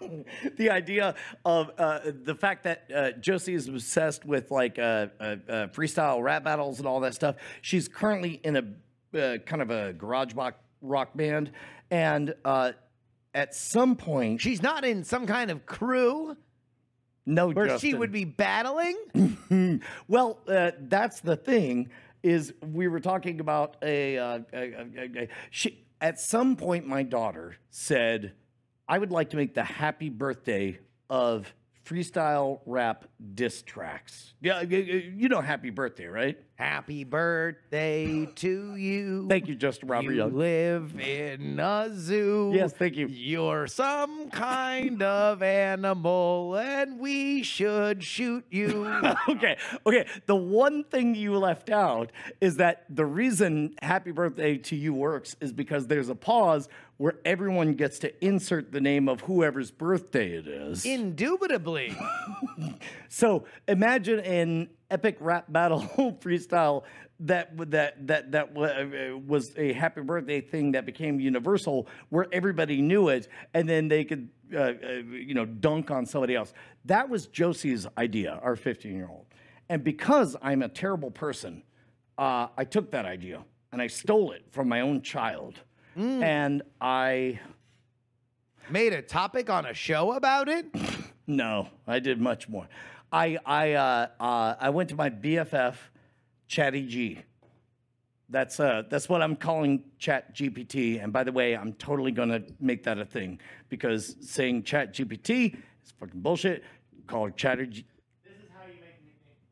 [0.56, 5.22] the idea of uh, the fact that uh, Josie is obsessed with like uh, uh,
[5.22, 5.36] uh,
[5.68, 7.36] freestyle rap battles and all that stuff.
[7.62, 11.52] She's currently in a uh, kind of a garage rock rock band,
[11.90, 12.72] and uh,
[13.34, 16.36] at some point, She's not in some kind of crew
[17.26, 19.82] no, where she would be battling.
[20.08, 21.90] well, uh, that's the thing.
[22.22, 27.02] Is we were talking about a, uh, a, a, a- she at some point my
[27.02, 28.32] daughter said,
[28.88, 30.78] "I would like to make the happy birthday
[31.10, 31.52] of
[31.84, 34.84] freestyle rap diss tracks." Yeah, you-
[35.28, 36.38] know, happy birthday, right?
[36.56, 39.28] Happy birthday to you.
[39.28, 40.14] Thank you, Justin Robert Young.
[40.14, 40.32] You Young.
[40.38, 42.50] live in a zoo.
[42.54, 43.08] Yes, thank you.
[43.08, 48.86] You're some kind of animal, and we should shoot you.
[49.28, 50.06] okay, okay.
[50.24, 55.36] The one thing you left out is that the reason "Happy Birthday to You" works
[55.42, 60.32] is because there's a pause where everyone gets to insert the name of whoever's birthday
[60.32, 60.86] it is.
[60.86, 61.94] Indubitably.
[63.10, 65.80] so imagine an epic rap battle
[66.20, 66.84] freestyle
[67.20, 72.82] that that that that uh, was a happy birthday thing that became universal, where everybody
[72.82, 74.72] knew it, and then they could uh, uh,
[75.10, 76.52] you know dunk on somebody else.
[76.84, 79.26] That was Josie's idea, our 15 year old,
[79.68, 81.62] and because I'm a terrible person,
[82.18, 85.58] uh, I took that idea and I stole it from my own child,
[85.96, 87.40] and I.
[88.68, 90.66] Made a topic on a show about it?
[91.28, 92.68] No, I did much more.
[93.12, 95.76] I I uh, uh, I went to my BFF,
[96.48, 97.20] Chatty G.
[98.28, 101.02] That's uh that's what I'm calling Chat GPT.
[101.02, 103.38] And by the way, I'm totally gonna make that a thing
[103.68, 106.64] because saying Chat GPT is fucking bullshit.
[107.06, 107.86] Call it Chatter G.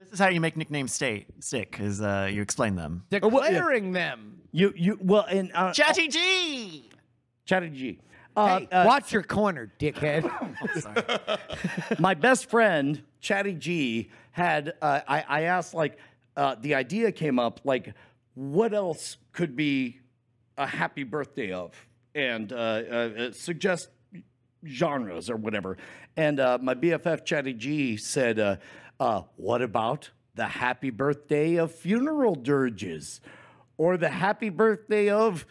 [0.00, 1.76] This is how you make nicknames stay stick.
[1.80, 3.04] Is uh, you explain them.
[3.10, 4.40] Declaring them.
[4.50, 6.90] You you well and uh, Chatty G.
[7.44, 7.98] Chatty G.
[8.36, 10.28] Uh, Hey, uh, watch your corner, dickhead.
[12.00, 15.98] my best friend Chatty G had uh, I, I asked like
[16.36, 17.94] uh, the idea came up like
[18.34, 19.98] what else could be
[20.58, 21.74] a happy birthday of?
[22.14, 23.88] And uh, uh, uh, suggest
[24.66, 25.78] genres or whatever.
[26.16, 28.60] And uh, my BFF Chatty G said
[29.36, 33.20] what about the happy birthday of funeral dirges?
[33.78, 35.46] Or the happy birthday of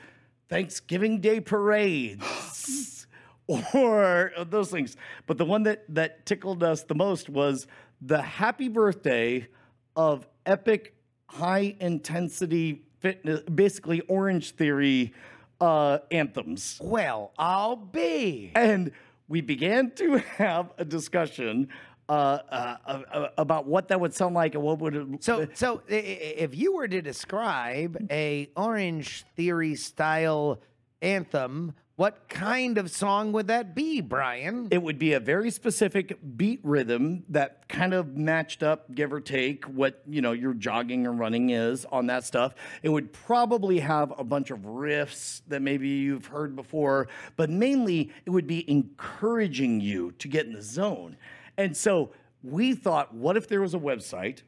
[0.48, 2.24] Thanksgiving Day parades
[3.74, 4.96] or those things.
[5.28, 7.68] But the one that that tickled us the most was
[8.02, 9.48] the happy birthday
[9.96, 10.96] of epic
[11.28, 15.14] high intensity fitness, basically Orange Theory
[15.60, 16.80] uh, anthems.
[16.82, 18.52] well, I'll be.
[18.56, 18.92] And
[19.28, 21.70] we began to have a discussion
[22.10, 25.82] uh, uh, uh, about what that would sound like and what would it, So, so
[25.88, 30.60] if you were to describe a Orange Theory style
[31.02, 34.68] anthem, what kind of song would that be, Brian?
[34.72, 39.22] It would be a very specific beat rhythm that kind of matched up, give or
[39.22, 42.56] take, what you know your jogging or running is on that stuff.
[42.82, 48.12] It would probably have a bunch of riffs that maybe you've heard before, but mainly
[48.26, 51.16] it would be encouraging you to get in the zone.
[51.58, 54.42] And so we thought, what if there was a website?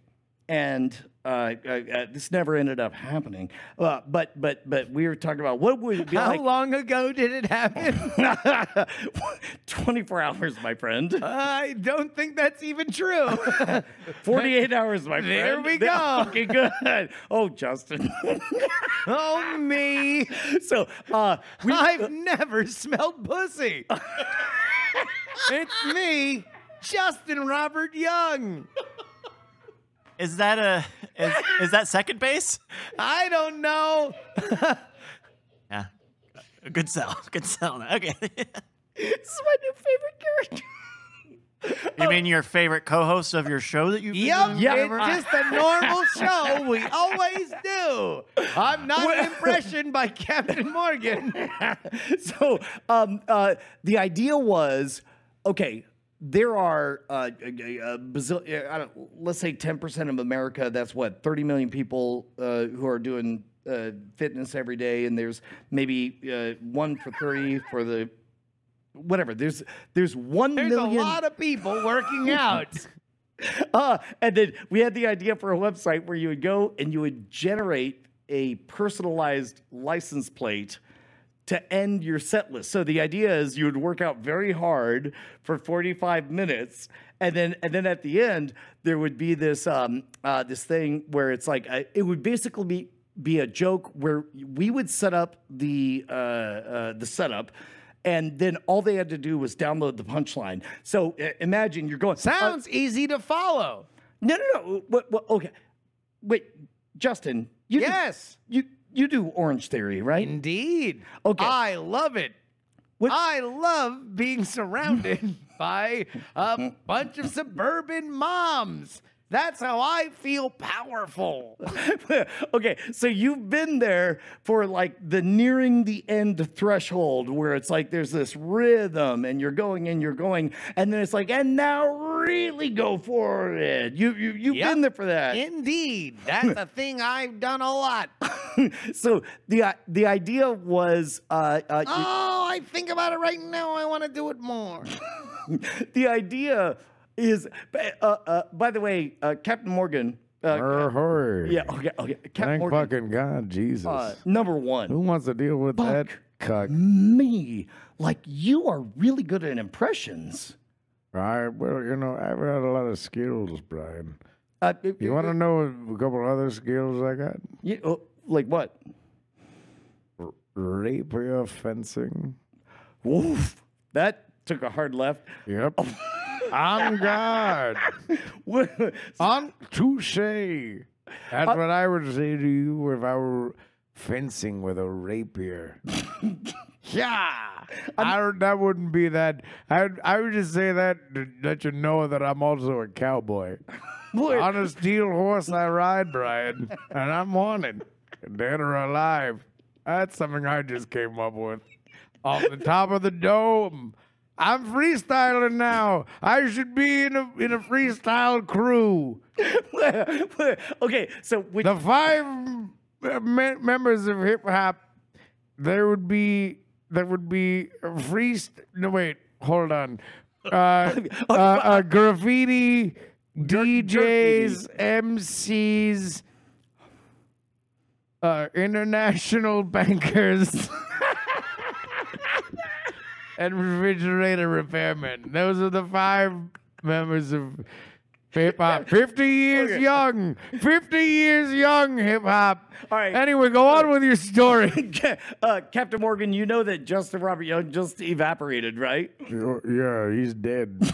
[0.49, 3.49] And uh, uh, uh, this never ended up happening.
[3.79, 6.39] Uh, but but but we were talking about what would it be How like.
[6.39, 8.11] long ago did it happen?
[9.65, 11.15] 24 hours, my friend.
[11.23, 13.27] I don't think that's even true.
[14.23, 15.65] 48 hours, my There friend.
[15.65, 16.23] There we go.
[16.27, 17.09] Okay, good.
[17.31, 18.09] Oh, Justin.
[19.07, 20.25] oh, me.
[20.61, 23.85] so, uh, we, I've never smelled pussy.
[25.51, 26.45] it's me,
[26.81, 28.67] Justin Robert Young.
[30.17, 30.85] Is that a
[31.17, 32.59] is, is that second base?
[32.97, 34.13] I don't know.
[35.71, 35.85] Yeah.
[36.71, 37.19] Good sell.
[37.31, 37.81] Good sell.
[37.81, 38.13] Okay.
[38.21, 40.63] this is my new favorite character.
[41.99, 44.25] You mean your favorite co-host of your show that you've been
[44.59, 46.69] Yep, it's just a normal show.
[46.69, 48.21] We always do.
[48.55, 51.33] I'm not an impression by Captain Morgan.
[52.19, 55.01] so um, uh, the idea was
[55.45, 55.83] okay
[56.27, 60.95] there are uh, a, a bazil- uh, I don't, let's say 10% of america that's
[60.95, 66.19] what 30 million people uh, who are doing uh, fitness every day and there's maybe
[66.31, 68.09] uh, one for 30 for the
[68.93, 69.61] whatever there's
[69.93, 72.73] there's one There's million a lot of people working out.
[73.73, 76.91] uh, and then we had the idea for a website where you would go and
[76.93, 80.79] you would generate a personalized license plate
[81.47, 82.71] to end your set list.
[82.71, 86.89] So the idea is you would work out very hard for 45 minutes.
[87.19, 88.53] And then, and then at the end,
[88.83, 92.65] there would be this um, uh, this thing where it's like uh, it would basically
[92.65, 92.89] be
[93.21, 97.51] be a joke where we would set up the uh, uh, the setup,
[98.03, 100.61] and then all they had to do was download the punchline.
[100.83, 102.17] So uh, imagine you're going.
[102.17, 103.85] uh, Sounds easy to follow.
[104.19, 104.81] no, no, no.
[104.89, 105.51] What, what, okay.
[106.21, 106.43] Wait,
[106.97, 107.49] Justin.
[107.69, 108.37] You Yes.
[108.49, 108.65] you
[108.97, 110.27] you do Orange Theory, right?
[110.27, 111.03] Indeed.
[111.25, 111.45] Okay.
[111.45, 112.31] I love it.
[112.97, 116.05] What- I love being surrounded by
[116.35, 119.01] a bunch of suburban moms.
[119.31, 121.57] That's how I feel powerful.
[122.53, 127.89] okay, so you've been there for like the nearing the end threshold where it's like
[127.89, 131.87] there's this rhythm and you're going and you're going, and then it's like, and now
[131.87, 133.93] really go for it.
[133.95, 134.69] You you you've Yep.
[134.69, 135.35] been there for that.
[135.35, 136.19] Indeed.
[136.25, 138.09] That's a thing I've done a lot.
[138.93, 143.73] so the uh, the idea was uh, uh, Oh, I think about it right now.
[143.75, 144.83] I want to do it more.
[145.93, 146.77] the idea
[147.17, 147.47] is
[148.01, 150.17] uh, uh, by the way, uh, Captain Morgan.
[150.43, 151.45] Uh, Ahoy.
[151.49, 152.13] yeah, okay, okay.
[152.15, 152.79] Captain Thank Morgan.
[152.89, 153.85] fucking God, Jesus.
[153.87, 154.89] Uh, number one.
[154.89, 156.07] Who wants to deal with that
[156.39, 156.69] cuck?
[156.69, 157.67] me.
[157.97, 160.55] Like you are really good at impressions.
[161.13, 161.47] Right.
[161.47, 164.15] well, you know, I've had a lot of skills, Brian.
[164.61, 167.37] Uh, You want to know a couple other skills I got?
[167.63, 168.75] you- oh, like what?
[170.55, 172.35] Rapier fencing.
[173.05, 173.61] Oof,
[173.93, 175.21] that took a hard left.
[175.47, 175.79] Yep.
[176.51, 177.77] On guard.
[179.19, 180.15] On touche.
[181.31, 183.55] That's what I would say to you if I were
[183.93, 185.81] fencing with a rapier.
[186.83, 187.29] yeah.
[187.97, 189.43] I don't, that wouldn't be that.
[189.69, 193.57] I I would just say that to let you know that I'm also a cowboy.
[194.15, 197.83] On a steel horse I ride, Brian, and I'm wanted,
[198.33, 199.43] dead or alive.
[199.85, 201.59] That's something I just came up with.
[202.23, 203.93] Off the top of the dome.
[204.37, 206.05] I'm freestyling now.
[206.21, 209.21] I should be in a in a freestyle crew.
[210.81, 212.25] okay, so which, The five
[213.23, 214.77] me- members of hip hop,
[215.57, 216.59] there would be
[216.91, 217.69] there would be
[218.03, 218.39] free.
[218.75, 219.99] No wait, hold on.
[220.45, 220.95] Uh,
[221.29, 222.95] uh, uh, graffiti,
[223.37, 226.21] DJs, MCs,
[228.21, 230.69] uh, international bankers.
[233.37, 235.31] And refrigerator repairmen.
[235.31, 236.33] Those are the five
[236.83, 237.65] members of
[238.31, 238.89] hip hop.
[238.89, 240.35] 50 years young.
[240.59, 242.73] 50 years young, hip hop.
[242.91, 243.15] All right.
[243.15, 244.91] Anyway, go on with your story.
[245.41, 249.11] uh, Captain Morgan, you know that Justin Robert Young just evaporated, right?
[249.29, 250.77] yeah, he's dead.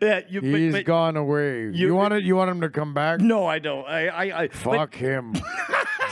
[0.00, 0.40] yeah, you.
[0.40, 1.64] but- He's but- gone away.
[1.64, 2.24] You, you- want it?
[2.24, 3.20] You want him to come back?
[3.20, 3.86] No, I don't.
[3.86, 5.34] I, I, I but- Fuck him.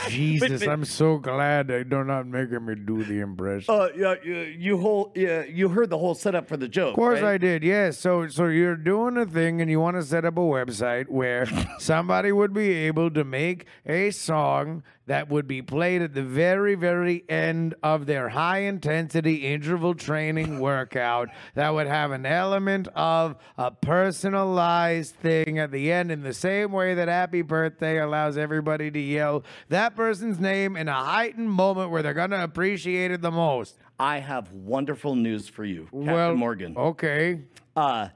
[0.09, 3.73] Jesus, but- I'm so glad they do not making me do the impression.
[3.73, 6.89] Uh, yeah, you, you whole, yeah, you heard the whole setup for the joke.
[6.89, 7.33] Of course right?
[7.33, 7.63] I did.
[7.63, 7.97] Yes.
[7.97, 11.47] So so you're doing a thing and you want to set up a website where
[11.79, 16.75] somebody would be able to make a song that would be played at the very
[16.75, 23.35] very end of their high intensity interval training workout that would have an element of
[23.57, 28.91] a personalized thing at the end in the same way that happy birthday allows everybody
[28.91, 33.21] to yell that person's name in a heightened moment where they're going to appreciate it
[33.21, 33.77] the most.
[33.99, 36.77] I have wonderful news for you, Captain well, Morgan.
[36.77, 37.41] Okay.
[37.75, 38.09] Uh,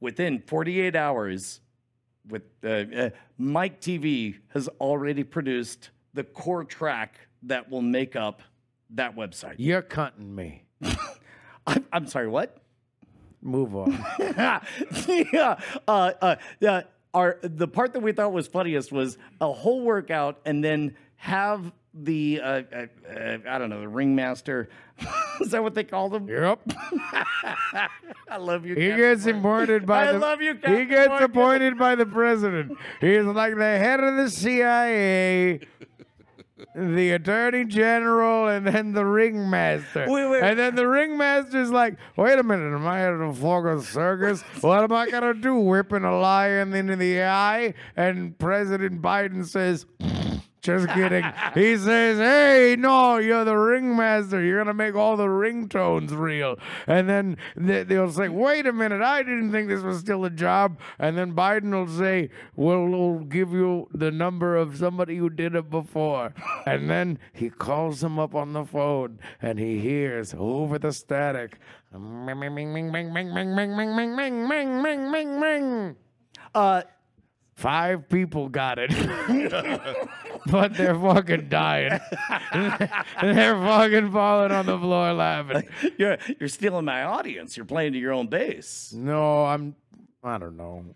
[0.00, 1.60] within 48 hours,
[2.28, 8.42] with uh, uh, Mike TV has already produced the core track that will make up
[8.90, 9.56] that website.
[9.58, 10.64] You're cutting me.
[11.66, 12.58] I'm, I'm sorry, what?
[13.42, 14.04] Move on.
[14.18, 14.60] yeah,
[15.86, 16.82] uh, uh, yeah.
[17.12, 21.72] Our the part that we thought was funniest was a whole workout and then have
[21.96, 24.68] the uh, uh, uh, I don't know the ringmaster.
[25.40, 26.28] Is that what they call them?
[26.28, 26.60] yep.
[28.28, 28.74] I love you.
[28.74, 29.38] He Captain gets Morgan.
[29.40, 30.18] appointed by I the.
[30.18, 31.24] love you, He gets Morgan.
[31.30, 32.72] appointed by the president.
[33.00, 35.60] He's like the head of the CIA.
[36.76, 40.06] the attorney general and then the ringmaster.
[40.08, 40.42] Wait, wait.
[40.42, 44.42] And then the ringmaster's like, wait a minute, am I at a fucking circus?
[44.60, 45.54] What am I gonna do?
[45.56, 47.74] Whipping a lion into the eye?
[47.96, 49.86] And President Biden says,
[50.64, 51.24] just kidding.
[51.54, 54.42] he says, hey, no, you're the ringmaster.
[54.42, 56.56] You're gonna make all the ringtones real.
[56.86, 60.30] And then they- they'll say, wait a minute, I didn't think this was still a
[60.30, 60.78] job.
[60.98, 65.54] And then Biden will say, well, we'll give you the number of somebody who did
[65.54, 66.32] it before.
[66.66, 71.58] And then he calls him up on the phone and he hears over the static.
[71.92, 75.96] Ming, ming, ming, ming, ming, ming, ming, ming, ming, ming, ming, ming, ming, ming, ming.
[76.54, 76.82] Uh,
[77.56, 78.90] Five people got it.
[80.50, 82.00] but they're fucking dying.
[82.52, 85.68] they're fucking falling on the floor laughing.
[85.98, 87.56] you're you're stealing my audience.
[87.56, 88.92] You're playing to your own base.
[88.94, 89.74] No, I'm.
[90.26, 90.86] I don't know.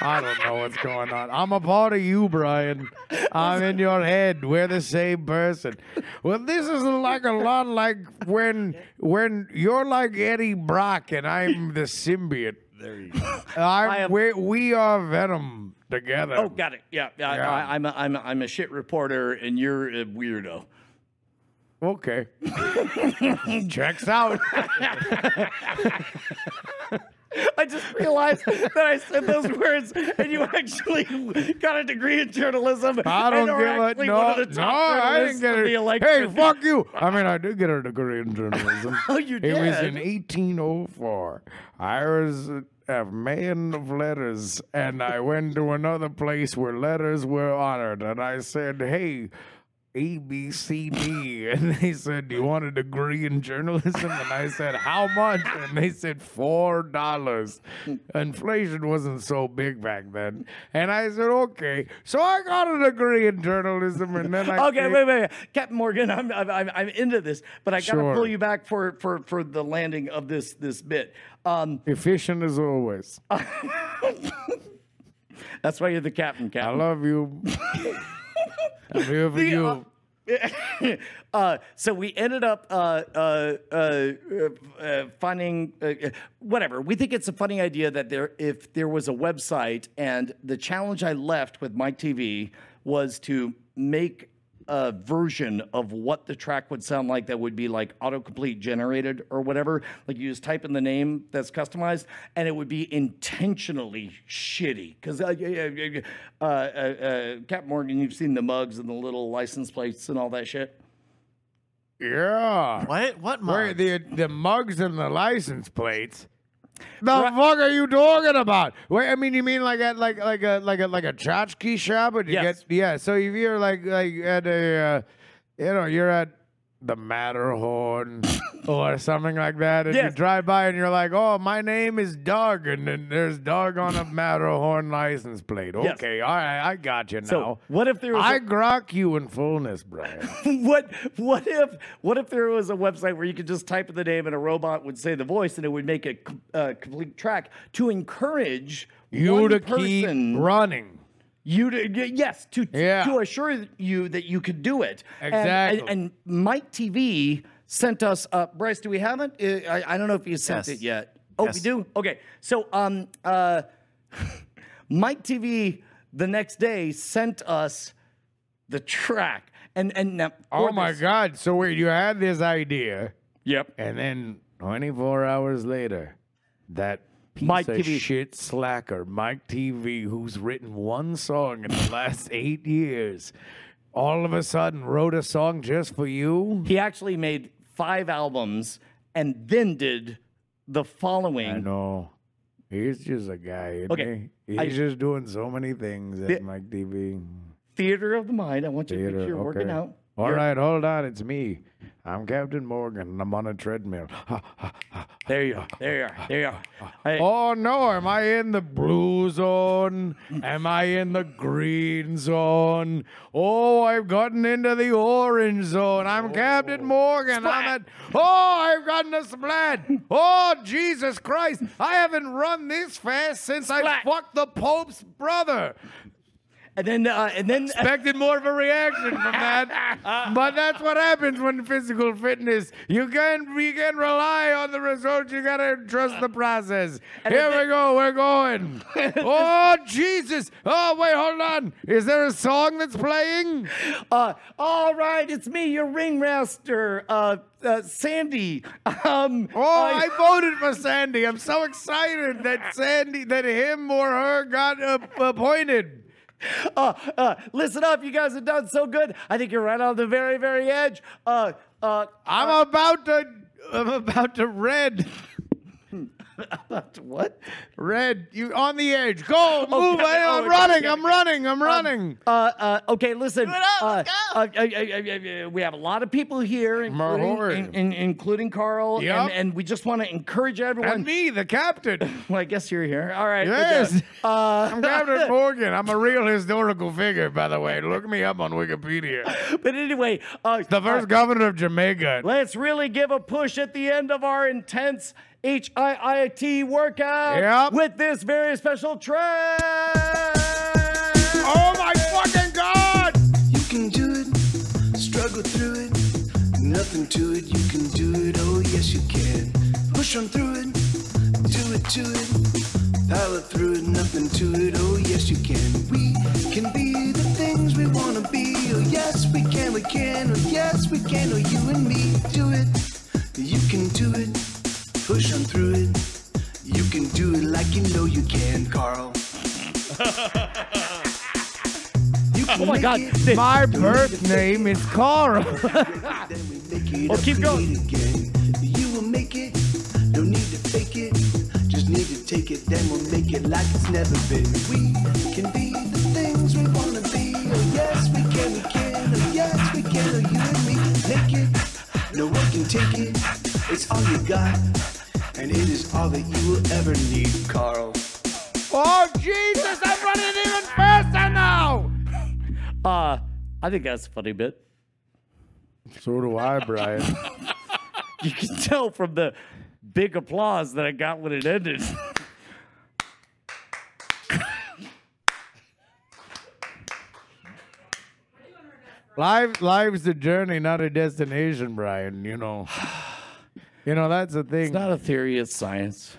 [0.00, 1.30] I don't know what's going on.
[1.30, 2.88] I'm a part of you, Brian.
[3.30, 4.44] I'm in your head.
[4.44, 5.76] We're the same person.
[6.24, 11.74] Well, this is like a lot like when when you're like Eddie Brock and I'm
[11.74, 12.56] the symbiote.
[12.80, 13.42] There you go.
[13.56, 16.36] I'm, am- we we are Venom together.
[16.36, 16.82] Oh, got it.
[16.90, 17.30] Yeah, yeah.
[17.30, 20.64] I, I'm a, I'm a, I'm a shit reporter, and you're a weirdo.
[21.82, 22.26] Okay.
[23.68, 24.38] Checks out.
[27.56, 31.04] I just realized that I said those words, and you actually
[31.60, 33.00] got a degree in journalism.
[33.06, 34.16] I don't and are give a actually no.
[34.16, 36.02] one of the No, I didn't get it.
[36.02, 36.86] Hey, fuck you.
[36.94, 38.96] I mean, I did get a degree in journalism.
[39.08, 39.56] Oh, you did.
[39.56, 41.42] It was in 1804.
[41.78, 42.50] I was
[42.90, 48.20] a man of letters, and I went to another place where letters were honored, and
[48.20, 49.30] I said, "Hey."
[49.96, 54.32] A B C D, and they said, "Do you want a degree in journalism?" And
[54.32, 57.60] I said, "How much?" And they said, four dollars."
[58.14, 63.26] Inflation wasn't so big back then, and I said, "Okay." So I got a degree
[63.26, 66.70] in journalism, and then I Okay, came- wait, wait, wait, Captain Morgan, I'm, I'm, I'm,
[66.72, 68.14] I'm into this, but I gotta Sure.
[68.14, 71.14] pull you back for, for, for the landing of this, this bit.
[71.44, 73.20] Um, efficient as always.
[75.62, 76.78] that's why you're the captain, I Captain.
[76.78, 77.42] love you.
[78.92, 79.66] I'm here for The, you.
[79.66, 80.96] uh,
[81.34, 84.12] uh, so we ended up uh, uh, uh,
[84.80, 86.80] uh, finding uh, uh, whatever.
[86.80, 90.56] We think it's a funny idea that there, if there was a website, and the
[90.56, 92.50] challenge I left with Mike TV
[92.84, 94.29] was to make
[94.70, 99.26] a version of what the track would sound like that would be like autocomplete generated
[99.28, 99.82] or whatever.
[100.06, 102.04] Like you just type in the name that's customized,
[102.36, 104.94] and it would be intentionally shitty.
[105.00, 105.34] Because uh,
[106.40, 110.16] uh, uh, uh, Cap Morgan, you've seen the mugs and the little license plates and
[110.16, 110.80] all that shit.
[111.98, 112.86] Yeah.
[112.86, 113.18] What?
[113.18, 113.76] What mug?
[113.76, 116.28] Wait, the the mugs and the license plates.
[117.02, 118.74] The fuck are you talking about?
[118.88, 121.78] Wait, I mean, you mean like at like like a like a like a tchotchke
[121.78, 122.64] shop, and you Yes.
[122.64, 122.96] get yeah.
[122.96, 125.02] So if you're like like at a, uh,
[125.58, 126.28] you know, you're at
[126.82, 128.22] the Matterhorn
[128.66, 132.16] or something like that, and you drive by and you're like, oh, my name is
[132.16, 135.74] Doug, and then there's Doug on a Matterhorn license plate.
[135.80, 135.94] Yes.
[135.94, 137.26] Okay, all right, I got you now.
[137.26, 140.26] So what if there was I a- grok you in fullness, Brian.
[140.64, 143.94] what what if what if there was a website where you could just type in
[143.94, 146.40] the name and a robot would say the voice and it would make a com-
[146.54, 150.99] uh, complete track to encourage you one to person, keep running.
[151.44, 153.04] You to yes to Yeah.
[153.04, 155.80] to assure you that you could do it And- Exactly.
[155.80, 159.98] and, and, Mike TV sent us uh, Bryce do we have it Uh, I, I
[159.98, 160.68] don't know if you sent Yes.
[160.68, 161.54] it yet oh Yes.
[161.54, 163.62] we do okay so um uh
[164.88, 167.94] Mike TV the next day sent us
[168.68, 171.36] the track and and now Oh my this- God!
[171.38, 173.12] So wait, you had this idea,
[173.44, 176.16] yep and then 24 hours later,
[176.70, 177.00] that
[177.40, 177.98] piece Mike of TV.
[178.00, 183.32] shit slacker, Mike TV, who's written one song in the last eight years,
[183.92, 186.62] all of a sudden wrote a song just for you.
[186.66, 188.78] He actually made five albums
[189.14, 190.18] and then did
[190.68, 191.48] the following.
[191.50, 192.10] I know.
[192.70, 193.86] He's just a guy.
[193.90, 194.56] Okay, he?
[194.58, 197.20] I- He's just doing so many things at The- Mike TV.
[197.74, 198.64] Theater of the Mind.
[198.66, 199.96] I want you to picture you're working out.
[200.16, 201.04] All You're- right, hold on.
[201.04, 201.60] It's me.
[202.04, 203.02] I'm Captain Morgan.
[203.02, 204.06] and I'm on a treadmill.
[205.28, 205.68] There you are.
[205.78, 206.16] There you are.
[206.28, 206.62] There you are.
[207.04, 210.16] Hey, Oh no, am I in the blue zone?
[210.42, 213.04] Am I in the green zone?
[213.32, 216.08] Oh, I've gotten into the orange zone.
[216.08, 217.46] I'm oh, Captain Morgan.
[217.46, 218.20] I'm at Oh,
[218.76, 219.88] I've gotten a splat.
[220.10, 221.62] Oh, Jesus Christ.
[221.78, 225.76] I haven't run this fast since I fucked the Pope's brother.
[226.76, 229.98] And then uh, and then expected more of a reaction from that.
[230.34, 232.70] but that's what happens when physical fitness.
[232.88, 235.32] You can you can rely on the results.
[235.32, 237.00] You gotta trust the process.
[237.28, 237.96] Here we go.
[237.96, 238.82] We're going.
[239.16, 240.50] oh Jesus!
[240.64, 241.72] Oh wait, hold on.
[241.88, 243.68] Is there a song that's playing?
[244.10, 248.64] Uh, all right, it's me, your ringmaster, uh, uh, Sandy.
[249.04, 251.26] Um, Oh, I voted for Sandy.
[251.26, 256.04] I'm so excited that Sandy, that him or her got uh, appointed.
[256.76, 259.14] uh, uh, listen up, you guys have done so good.
[259.28, 261.02] I think you're right on the very, very edge.
[261.26, 263.24] Uh, uh, I'm about to.
[263.72, 265.06] I'm about to red.
[267.02, 267.38] what?
[267.76, 269.24] Red, you on the edge.
[269.26, 270.00] Go, move.
[270.00, 270.86] Okay, I, oh, I'm okay, running.
[270.86, 271.46] I'm running.
[271.46, 272.18] I'm running.
[272.26, 273.48] Uh, uh, okay, listen.
[273.48, 278.50] up, uh, uh, uh, we have a lot of people here, including, in- in- including
[278.50, 279.16] Carl, Yep.
[279.16, 280.92] and, and we just want to encourage everyone.
[280.92, 281.98] and me, the captain.
[282.28, 283.12] well, I guess you're here.
[283.16, 283.46] All right.
[283.46, 284.02] Yes.
[284.22, 285.72] Uh, I'm Captain Morgan.
[285.72, 287.80] I'm a real historical figure, by the way.
[287.80, 289.24] Look me up on Wikipedia.
[289.62, 292.22] but anyway, uh, The first governor of Jamaica.
[292.24, 297.72] Let's really give a push at the end of our intense HIIT workout Yep.
[297.72, 299.58] with this very special track.
[301.52, 303.16] Oh my fucking God!
[303.48, 308.60] You can do it, struggle through it, nothing to it, you can do it, oh
[308.60, 309.50] yes you can.
[309.94, 310.72] Push on through it,
[311.48, 315.72] do it to it, power through it, nothing to it, oh yes you can.
[315.88, 316.12] We
[316.52, 320.90] can be the things we wanna be, oh yes we can, we can, oh yes
[320.90, 322.68] we can, oh you and me, do it,
[323.38, 324.28] you can do it,
[325.12, 325.90] push on through it,
[326.64, 329.12] you can do it like you know you can, Carl.
[332.36, 333.12] You can Oh my God, it.
[333.14, 335.44] this- My birth name is Carl.
[337.10, 337.76] Oh, keep going.
[337.76, 338.30] Again.
[338.62, 339.52] You will make it.
[340.14, 341.12] No need to fake it.
[341.66, 344.46] Just need to take it, then we'll make it like it's never been.
[344.70, 344.94] We
[345.34, 347.34] can be the things we wanna be.
[347.34, 348.94] Oh yes, we can, we can.
[349.14, 350.06] Oh yes, we can.
[350.14, 350.76] Oh you and me
[351.10, 351.48] make it.
[352.14, 353.16] No one can take it.
[353.72, 354.58] It's all you got,
[355.40, 357.92] and it is all that you will ever need, Carl.
[358.74, 359.78] oh Jesus!
[359.82, 361.90] I'm running even faster now.
[362.84, 363.18] Uh,
[363.62, 364.62] I think that's a funny bit.
[366.00, 367.02] So do I, Brian.
[368.22, 369.32] You can tell from the
[369.94, 371.80] big applause that I got when it ended.
[379.16, 382.26] Life, life's a journey, not a destination, Brian.
[382.26, 382.68] You know.
[383.90, 384.66] You know that's the thing.
[384.66, 386.16] It's not a theory, it's science.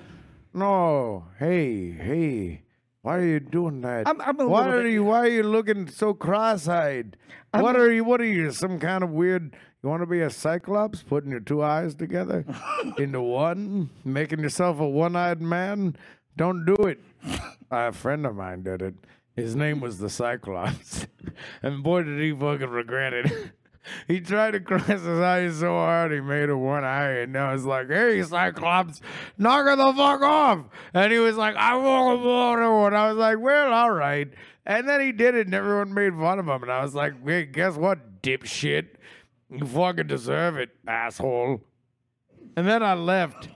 [0.53, 2.63] No, hey, hey,
[3.01, 4.07] why are you doing that?
[4.07, 5.05] I'm- I'm a why little are bit- you?
[5.05, 7.15] Why are you looking so cross-eyed?
[7.53, 8.03] what are you?
[8.03, 8.51] What are you?
[8.51, 9.55] Some kind of weird?
[9.81, 12.43] You want to be a cyclops, putting your two eyes together
[12.97, 15.95] into one, making yourself a one-eyed man?
[16.35, 16.99] Don't do it.
[17.71, 18.95] a friend of mine did it.
[19.37, 21.07] His name was the Cyclops,
[21.63, 23.31] and boy, did he fucking regret it.
[24.07, 27.53] He tried to cross his eyes so hard he made a one eye, and I
[27.53, 29.01] was like, "Hey, Cyclops,
[29.37, 33.17] knock it the fuck off!" And he was like, "I won't water," and I was
[33.17, 34.29] like, "Well, all right."
[34.65, 37.13] And then he did it, and everyone made fun of him, and I was like,
[37.23, 38.87] "Wait, guess what, dipshit?
[39.49, 41.61] You fucking deserve it, asshole."
[42.55, 43.49] And then I left.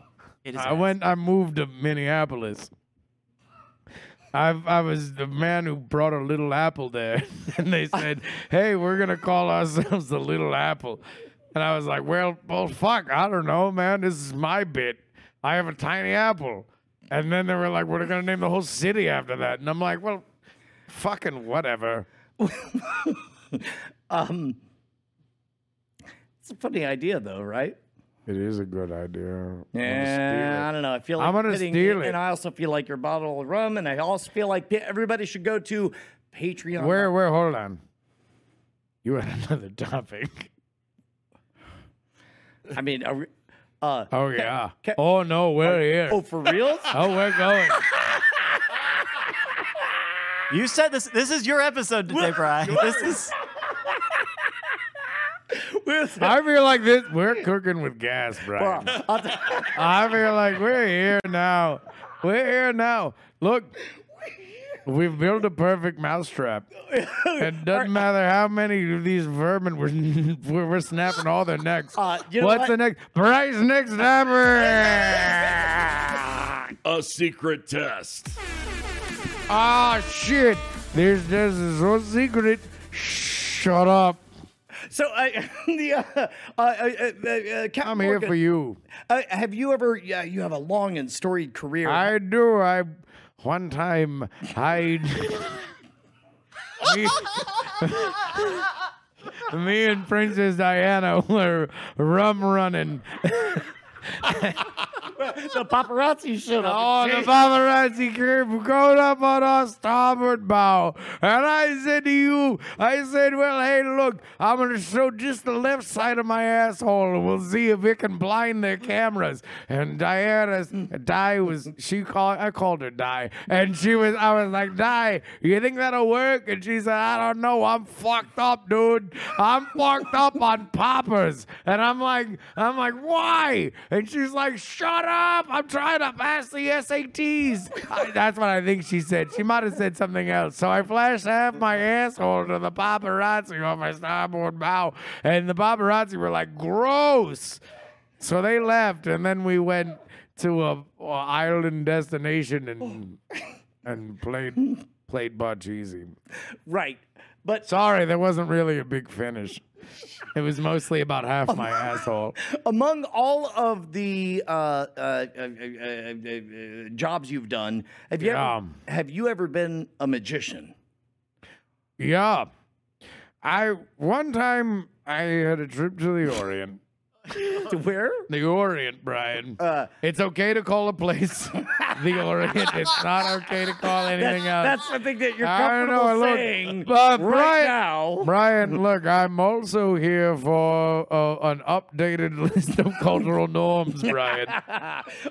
[0.58, 1.04] I went.
[1.04, 2.70] I moved to Minneapolis.
[4.36, 7.24] I I was the man who brought a little apple there,
[7.58, 11.02] and they said, "Hey, we're gonna call ourselves the Little Apple,"
[11.54, 14.02] and I was like, "Well, well, fuck, I don't know, man.
[14.02, 15.00] This is my bit.
[15.44, 16.66] I have a tiny apple."
[17.12, 19.80] And then they were like, "We're gonna name the whole city after that," and I'm
[19.80, 20.24] like, "Well,
[20.88, 22.08] fucking whatever."
[24.10, 24.56] Um,
[26.40, 27.76] it's a funny idea, though, right?
[28.28, 29.56] It is a good idea.
[29.74, 30.94] Yeah, I don't know.
[30.96, 32.08] I feel like I'm gonna steal it.
[32.08, 35.26] and I also feel like your bottle of rum, and I also feel like everybody
[35.26, 35.92] should go to
[36.36, 36.86] Patreon.
[36.86, 37.30] Where, where?
[37.30, 37.80] Hold on.
[39.04, 40.52] You had another topic.
[42.76, 43.26] I mean, are we-
[43.82, 44.72] uh, Oh yeah.
[44.84, 46.10] ca- Oh no, we're here.
[46.12, 46.80] oh, for real?
[46.96, 47.70] Oh, we're going.
[50.54, 51.06] You said this.
[51.06, 52.76] This is your episode today, Brian.
[52.82, 53.32] This is.
[55.88, 57.04] I feel like this.
[57.14, 58.88] We're cooking with gas, Brian.
[59.08, 59.30] I'll t-
[59.78, 61.82] I feel like we're here now.
[62.24, 63.14] We're here now.
[63.40, 63.64] Look,
[64.86, 66.66] we've built a perfect mousetrap.
[66.92, 69.92] It doesn't matter how many of these vermin we're
[70.52, 71.96] we're, we're snapping all their necks.
[71.98, 72.68] Uh, you know What's what?
[72.70, 73.00] the next?
[73.14, 74.58] Bryce next number.
[76.86, 78.30] A secret test.
[79.50, 80.58] Ah shit!
[80.94, 82.60] There's this is so secret.
[82.92, 84.18] Shut up.
[84.96, 86.28] So, I, the, uh, uh,
[86.58, 88.78] uh, uh, uh, Captain I'm here Morgan, for you.
[89.10, 89.98] Uh, have you ever?
[89.98, 91.90] Yeah, you have a long and storied career.
[91.90, 92.62] I do.
[92.62, 92.84] I
[93.44, 95.00] one time I
[96.96, 97.08] me,
[99.66, 101.68] me and Princess Diana were
[101.98, 103.02] rum running.
[105.54, 106.76] The paparazzi showed up.
[106.76, 110.96] Oh, the paparazzi came going up on our starboard bow.
[111.22, 115.46] And I said to you, I said, well, hey, look, I'm going to show just
[115.46, 119.42] the left side of my asshole and we'll see if it can blind their cameras.
[119.70, 123.30] And Diana's, Di was, she called, I called her Di.
[123.50, 126.48] And she was, I was like, Di, you think that'll work?
[126.48, 127.64] And she said, I don't know.
[127.64, 129.14] I'm fucked up, dude.
[129.38, 131.48] I'm fucked up on poppers.
[131.66, 133.72] And I'm like, I'm like, why?
[133.96, 135.46] And she's like, shut up.
[135.48, 137.70] I'm trying to pass the SATs.
[137.90, 139.30] I, that's what I think she said.
[139.34, 140.58] She might have said something else.
[140.58, 144.96] So I flashed half my asshole to the paparazzi on my starboard bow.
[145.24, 147.62] And the paparazzi were like, gross.
[148.20, 149.98] So they left, and then we went
[150.40, 153.18] to a, a island destination and
[153.86, 156.04] and played played Cheesy.
[156.66, 156.98] Right.
[157.46, 159.62] But Sorry, there wasn't really a big finish.
[160.36, 162.34] It was mostly about half my asshole.
[162.66, 168.32] among all of the uh, uh, uh, uh, uh, uh, jobs you've done, have you
[168.32, 168.58] Yeah.
[168.58, 170.74] ever, have you ever been a magician?
[172.00, 172.46] Yeah.
[173.44, 176.82] I one time I had a trip to the Orient.
[177.72, 178.12] To where?
[178.30, 179.58] The Orient, Brian.
[179.60, 181.48] Uh, it's okay to call a place
[182.04, 182.56] the Orient.
[182.76, 184.90] It's not okay to call anything that's, else.
[184.90, 188.22] that's the thing that you're I comfortable know, look, saying but right Brian- now.
[188.24, 194.48] Brian, look, I'm also here for uh, an updated list of cultural norms, Brian.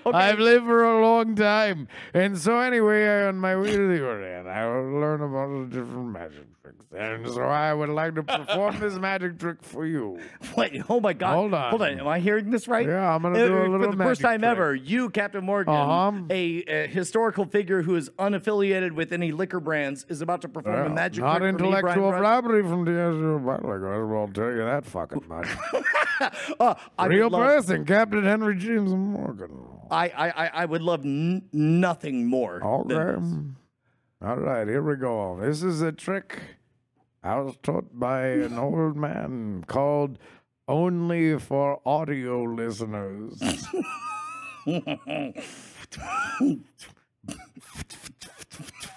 [0.07, 1.86] I've lived for a long time.
[2.12, 6.09] And so, anyway, on my way to the Orient, I will learn about the different
[6.09, 6.84] magic tricks.
[6.96, 10.18] And so, I would like to perform this magic trick for you.
[10.56, 11.34] Wait, oh my God!
[11.34, 11.70] Hold on.
[11.70, 12.00] hold on.
[12.00, 12.86] Am I hearing this right?
[12.86, 14.50] Yeah, I'm gonna Uh, do a little for the first time trick.
[14.50, 14.74] ever.
[14.74, 16.12] You, Captain Morgan, Uh-huh.
[16.30, 20.74] a, a historical figure who is unaffiliated with any liquor brands, is about to perform
[20.76, 22.20] a Well, magic not trick for me, intellectual Brush.
[22.20, 24.16] property from DSU Butler.
[24.16, 25.48] I'll tell you that fucking much.
[26.60, 26.74] Uh,
[27.06, 29.50] Real would love, person, Captain Henry James Morgan.
[29.90, 32.62] I, I, I- would love n- nothing more.
[32.64, 33.20] Okay.
[34.20, 34.28] This.
[34.28, 35.38] All right, here we go.
[35.40, 36.40] This is a trick
[37.22, 40.18] I was taught by an old man called
[40.68, 43.42] Only for Audio Listeners.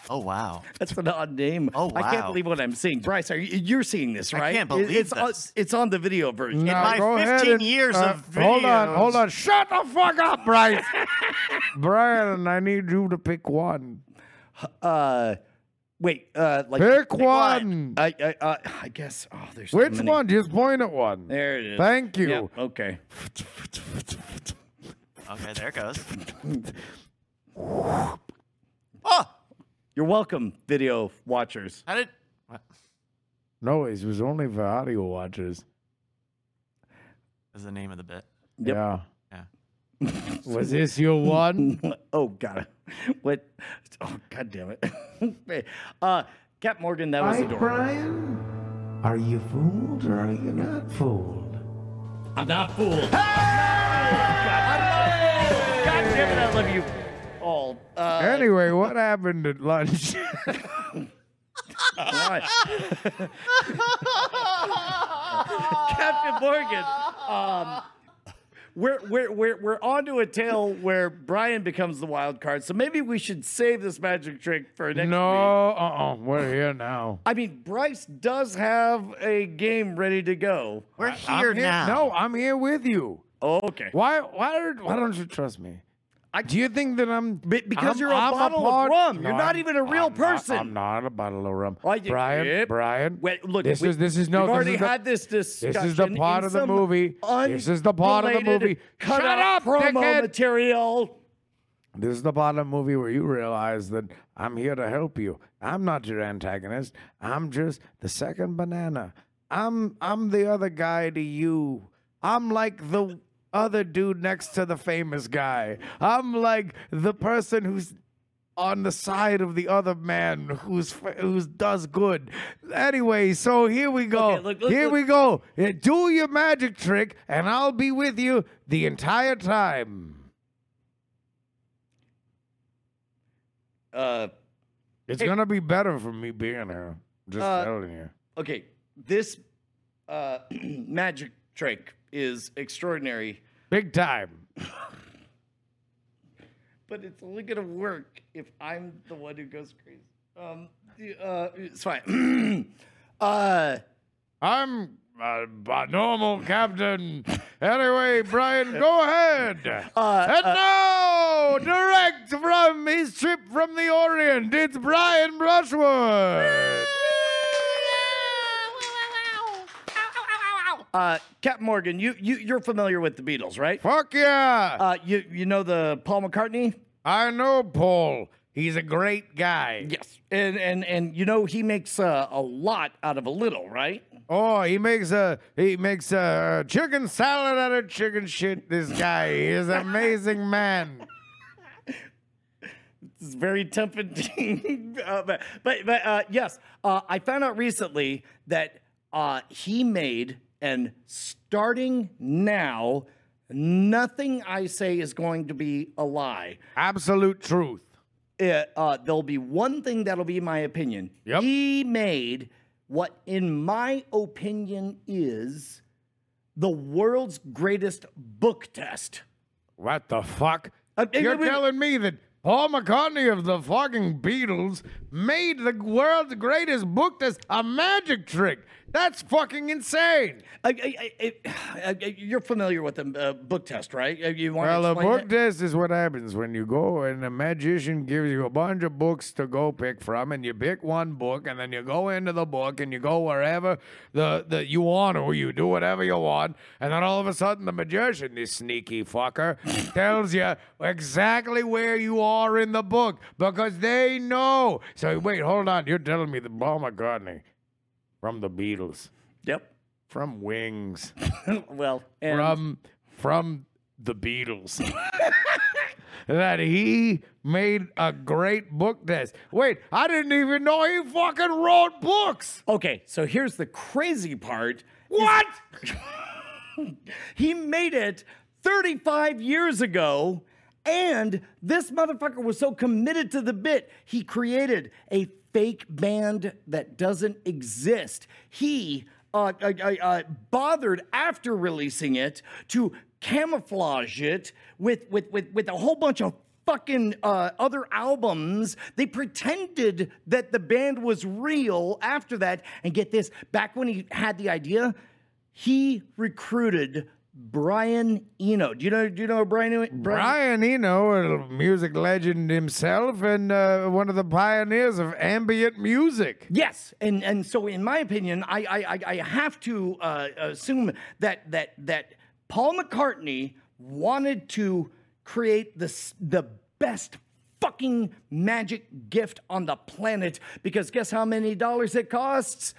[0.10, 0.64] Oh wow.
[0.80, 1.70] That's an odd name.
[1.74, 3.00] Oh, wow, I can't believe what I'm seeing.
[3.00, 4.44] Bryce, are you, you're seeing this, right?
[4.44, 6.64] I can't It- believe it's, on- it's on the video version.
[6.64, 9.30] Now, my 15 and, years uh, of Hold on, hold on.
[9.30, 10.84] Shut the fuck up, Bryce.
[11.78, 14.02] Brian, I need you to pick one.
[14.82, 15.36] Uh,
[16.00, 17.24] wait, uh, like Pick one.
[17.26, 17.94] one.
[17.98, 19.28] I, I, uh, I guess.
[19.32, 20.10] Oh, there's so Which many.
[20.10, 20.28] one?
[20.28, 21.28] Just point at one.
[21.28, 21.78] There it is.
[21.78, 22.30] Thank you.
[22.30, 22.98] Yeah, okay.
[25.30, 26.04] Okay, there it goes.
[27.58, 28.20] oh,
[29.96, 31.84] You're welcome, video watchers.
[31.88, 32.10] How did?
[32.48, 32.62] What
[33.62, 35.64] No, it was only for audio watchers.
[37.56, 38.24] is the name of the bit?
[38.60, 38.76] Yep.
[38.76, 39.00] Yeah.
[40.00, 40.12] Yeah.
[40.46, 41.80] Was this your one?
[42.14, 42.68] oh God,
[43.22, 43.48] what?
[44.02, 44.84] Oh God damn it!
[45.48, 45.66] Wait,
[46.02, 46.24] uh,
[46.62, 47.68] Cap Morgan, that was Hi, adorable.
[47.68, 49.02] Brian.
[49.04, 51.58] Are you fooled or are you not fooled?
[52.36, 52.94] I'm not fooled.
[53.00, 53.10] Hey!
[55.86, 56.38] God damn it!
[56.42, 56.84] I love you
[57.42, 57.78] all.
[57.96, 60.16] Uh, Anyway, what happened at lunch?
[65.96, 66.84] Captain Morgan.
[67.28, 67.82] Um,
[68.78, 72.64] we're, we're, we're, we're on to a tale where Brian becomes the wild card.
[72.64, 75.10] So maybe we should save this magic trick for next week.
[75.10, 76.16] no, uh-uh.
[76.18, 77.20] We're here now.
[77.26, 80.84] I mean, Bryce does have a game ready to go.
[80.96, 81.88] We're I'm here now.
[81.88, 83.22] No, I'm here with you.
[83.42, 83.90] Oh, okay.
[83.94, 84.20] Why?
[84.20, 84.72] Why?
[84.80, 85.82] Why don't you trust me?
[86.42, 89.16] Do you think that I'm Be- because I'm- you're a I'm bottle of part- rum.
[89.22, 90.58] You're No, not I'm- even a real I'm not- person.
[90.58, 91.78] I'm not a bottle of rum.
[91.84, 92.68] You- Brian, yep.
[92.68, 93.18] Brian.
[93.22, 93.64] Wait, look.
[93.64, 94.42] this we- is this is no.
[94.42, 95.74] We've this already is the- had this discussion.
[95.74, 97.16] This is the part of the movie.
[97.48, 98.78] This is the part of the movie.
[99.00, 100.22] Cut Shut up, promo dickhead.
[100.22, 101.18] material.
[102.00, 105.18] This is the part of the movie where you realize that I'm here to help
[105.18, 105.40] you.
[105.62, 106.94] I'm not your antagonist.
[107.20, 109.14] I'm just the second banana.
[109.50, 111.88] I'm I'm the other guy to you.
[112.22, 113.20] I'm like the
[113.54, 115.78] other dude next to the famous guy.
[116.00, 117.94] I'm like the person who's
[118.56, 122.32] on the side of the other man who's who's does good.
[122.74, 124.32] Anyway, so here we go.
[124.32, 124.94] Okay, look, look, here look.
[124.94, 125.42] we go.
[125.80, 130.32] Do your magic trick, and I'll be with you the entire time.
[133.94, 134.28] Uh,
[135.08, 135.28] It's Hey.
[135.28, 136.98] gonna be better for me being here.
[137.30, 138.10] Just Uh, telling you.
[138.38, 138.66] okay,
[138.98, 139.40] this
[140.10, 144.30] uh, magic trick is extraordinary, Big time.
[146.88, 150.00] but it's only gonna work if I'm the one who goes crazy.
[150.38, 150.70] Um,
[151.22, 152.72] uh, it's fine.
[153.22, 153.78] uh,
[154.42, 157.26] I'm a, a normal captain.
[157.62, 159.60] Anyway, Brian, go ahead.
[159.96, 166.86] and now, direct from his trip from the Orient, it's Brian Brushwood.
[170.94, 173.82] uh, Captain Morgan, you, you you're familiar with the Beatles, right?
[173.82, 174.76] Fuck yeah.
[174.78, 176.74] Uh, you you know the Paul McCartney?
[177.06, 178.28] I know Paul.
[178.52, 179.86] He's a great guy.
[179.88, 180.20] Yes.
[180.30, 184.04] And and and you know he makes uh, a lot out of a little, right?
[184.28, 188.70] Oh, he makes a he makes a chicken salad out of chicken shit.
[188.70, 191.08] This guy he is an amazing man.
[191.88, 194.98] It's very tempting.
[195.06, 198.82] uh, but but, but uh, yes, uh, I found out recently that
[199.14, 203.06] uh, he made, and starting now,
[203.50, 206.60] nothing I say is going to be a lie.
[206.76, 207.82] Absolute truth.
[208.40, 211.10] Uh, uh, there'll be one thing that'll be my opinion.
[211.26, 211.42] Yep.
[211.42, 212.50] He made
[212.88, 215.82] what, in my opinion, is
[216.56, 219.24] the world's greatest book test.
[219.76, 220.72] What the fuck?
[220.98, 224.82] Uh, You're wait, wait, telling me that Paul McCartney of the fucking Beatles
[225.12, 228.60] made the world's greatest book test a magic trick.
[228.98, 230.42] That's fucking insane.
[230.64, 231.34] I, I,
[231.76, 234.18] I, I- you're familiar with the uh, book test, right?
[234.24, 235.30] Uh, You want Well, to a book it?
[235.30, 238.98] test is what happens when you go and a magician gives you a bunch of
[238.98, 242.34] books to go pick from, and you pick one book, and then you go into
[242.34, 243.78] the book and you go wherever
[244.14, 247.34] the, the you want to, you do whatever you want, and then all of a
[247.36, 249.58] sudden the magician, this sneaky fucker,
[249.94, 254.82] tells you exactly where you are in the book because they know.
[254.96, 257.42] So wait, hold on, you're telling me that Paul McCartney
[258.20, 259.10] from the Beatles,
[259.46, 259.72] Yep.
[260.08, 261.14] from Wings,
[261.70, 262.78] well, and from
[263.18, 263.66] from
[264.00, 264.78] the Beatles.
[266.28, 269.34] that he made a great book test.
[269.52, 272.64] Wait, I didn't even know he fucking wrote books.
[272.68, 274.84] okay, so here's the crazy part.
[275.10, 275.46] What?
[277.34, 278.24] He made it
[278.62, 280.44] 35 years ago,
[280.86, 285.28] and this motherfucker was so committed to the bit, he created a
[285.58, 288.28] fake band that doesn't exist.
[288.48, 292.92] He uh, uh, uh, uh, bothered after releasing it to
[293.22, 296.34] camouflage it with, with, with, with a whole bunch of
[296.68, 298.78] fucking uh, other albums.
[298.98, 302.64] They pretended that the band was real after that.
[302.84, 304.94] And get this, back when he had the idea,
[305.54, 307.08] he recruited
[307.40, 308.74] Brian Eno.
[308.74, 309.08] Do you know?
[309.08, 309.72] Do you know Brian?
[309.74, 309.88] Eno?
[309.92, 316.48] Brian Eno, a music legend himself, and uh, one of the pioneers of ambient music.
[316.50, 321.52] Yes, and and so in my opinion, I I I, have to uh, assume that
[321.52, 322.16] that that
[322.48, 324.90] Paul McCartney wanted to
[325.24, 326.44] create the the
[326.80, 327.18] best
[327.62, 332.74] fucking magic gift on the planet because guess how many dollars it costs?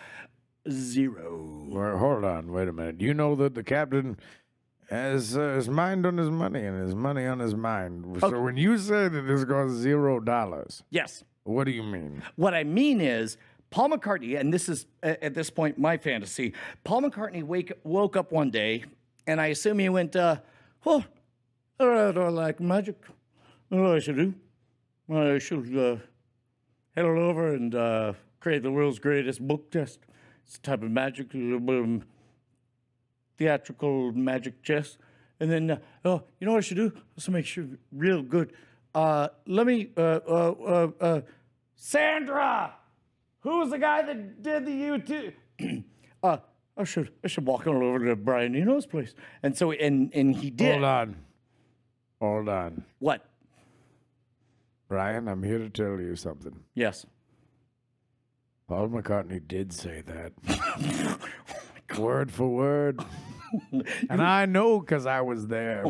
[0.69, 1.65] Zero.
[1.69, 2.99] Well, hold on, wait a minute.
[2.99, 4.19] Do you know that the captain
[4.91, 8.19] has uh, his mind on his money and his money on his mind.
[8.21, 11.25] So when you say that this costs zero dollars, Yes.
[11.45, 12.23] what do you mean?
[12.37, 13.37] What I mean is,
[13.71, 16.55] Paul McCartney, and this is at this point my fantasy.
[16.85, 18.85] Paul McCartney wake, woke up one day,
[19.27, 20.37] and I assume he went, uh,
[20.85, 21.05] "Well,
[21.79, 22.97] I don't like magic.
[23.69, 24.35] What I should do?
[25.15, 25.97] I should uh,
[26.97, 30.01] head on over and uh, create the world's greatest book test.
[30.47, 31.29] It's a type of magic,
[33.39, 34.99] theatrical magic chess.
[35.41, 36.93] And then, uh, oh, you know what I should do?
[37.17, 38.53] Let's make sure real good.
[38.95, 41.21] Uh, let me, uh, uh, uh, uh,
[41.77, 42.75] Sandra,
[43.41, 45.35] who's the guy that did the YouTube?
[46.23, 46.39] uh,
[46.77, 49.15] I should, I should walk on over to Brian Eno's place.
[49.43, 50.73] And so, and and he did.
[50.73, 51.17] Hold on.
[52.21, 52.85] Hold on.
[52.99, 53.25] What?
[54.89, 56.59] Brian, I'm here to tell you something.
[56.75, 57.07] Yes.
[58.69, 61.19] Paul McCartney did say that.
[61.99, 63.05] word for word.
[64.11, 65.85] and I know because I was there.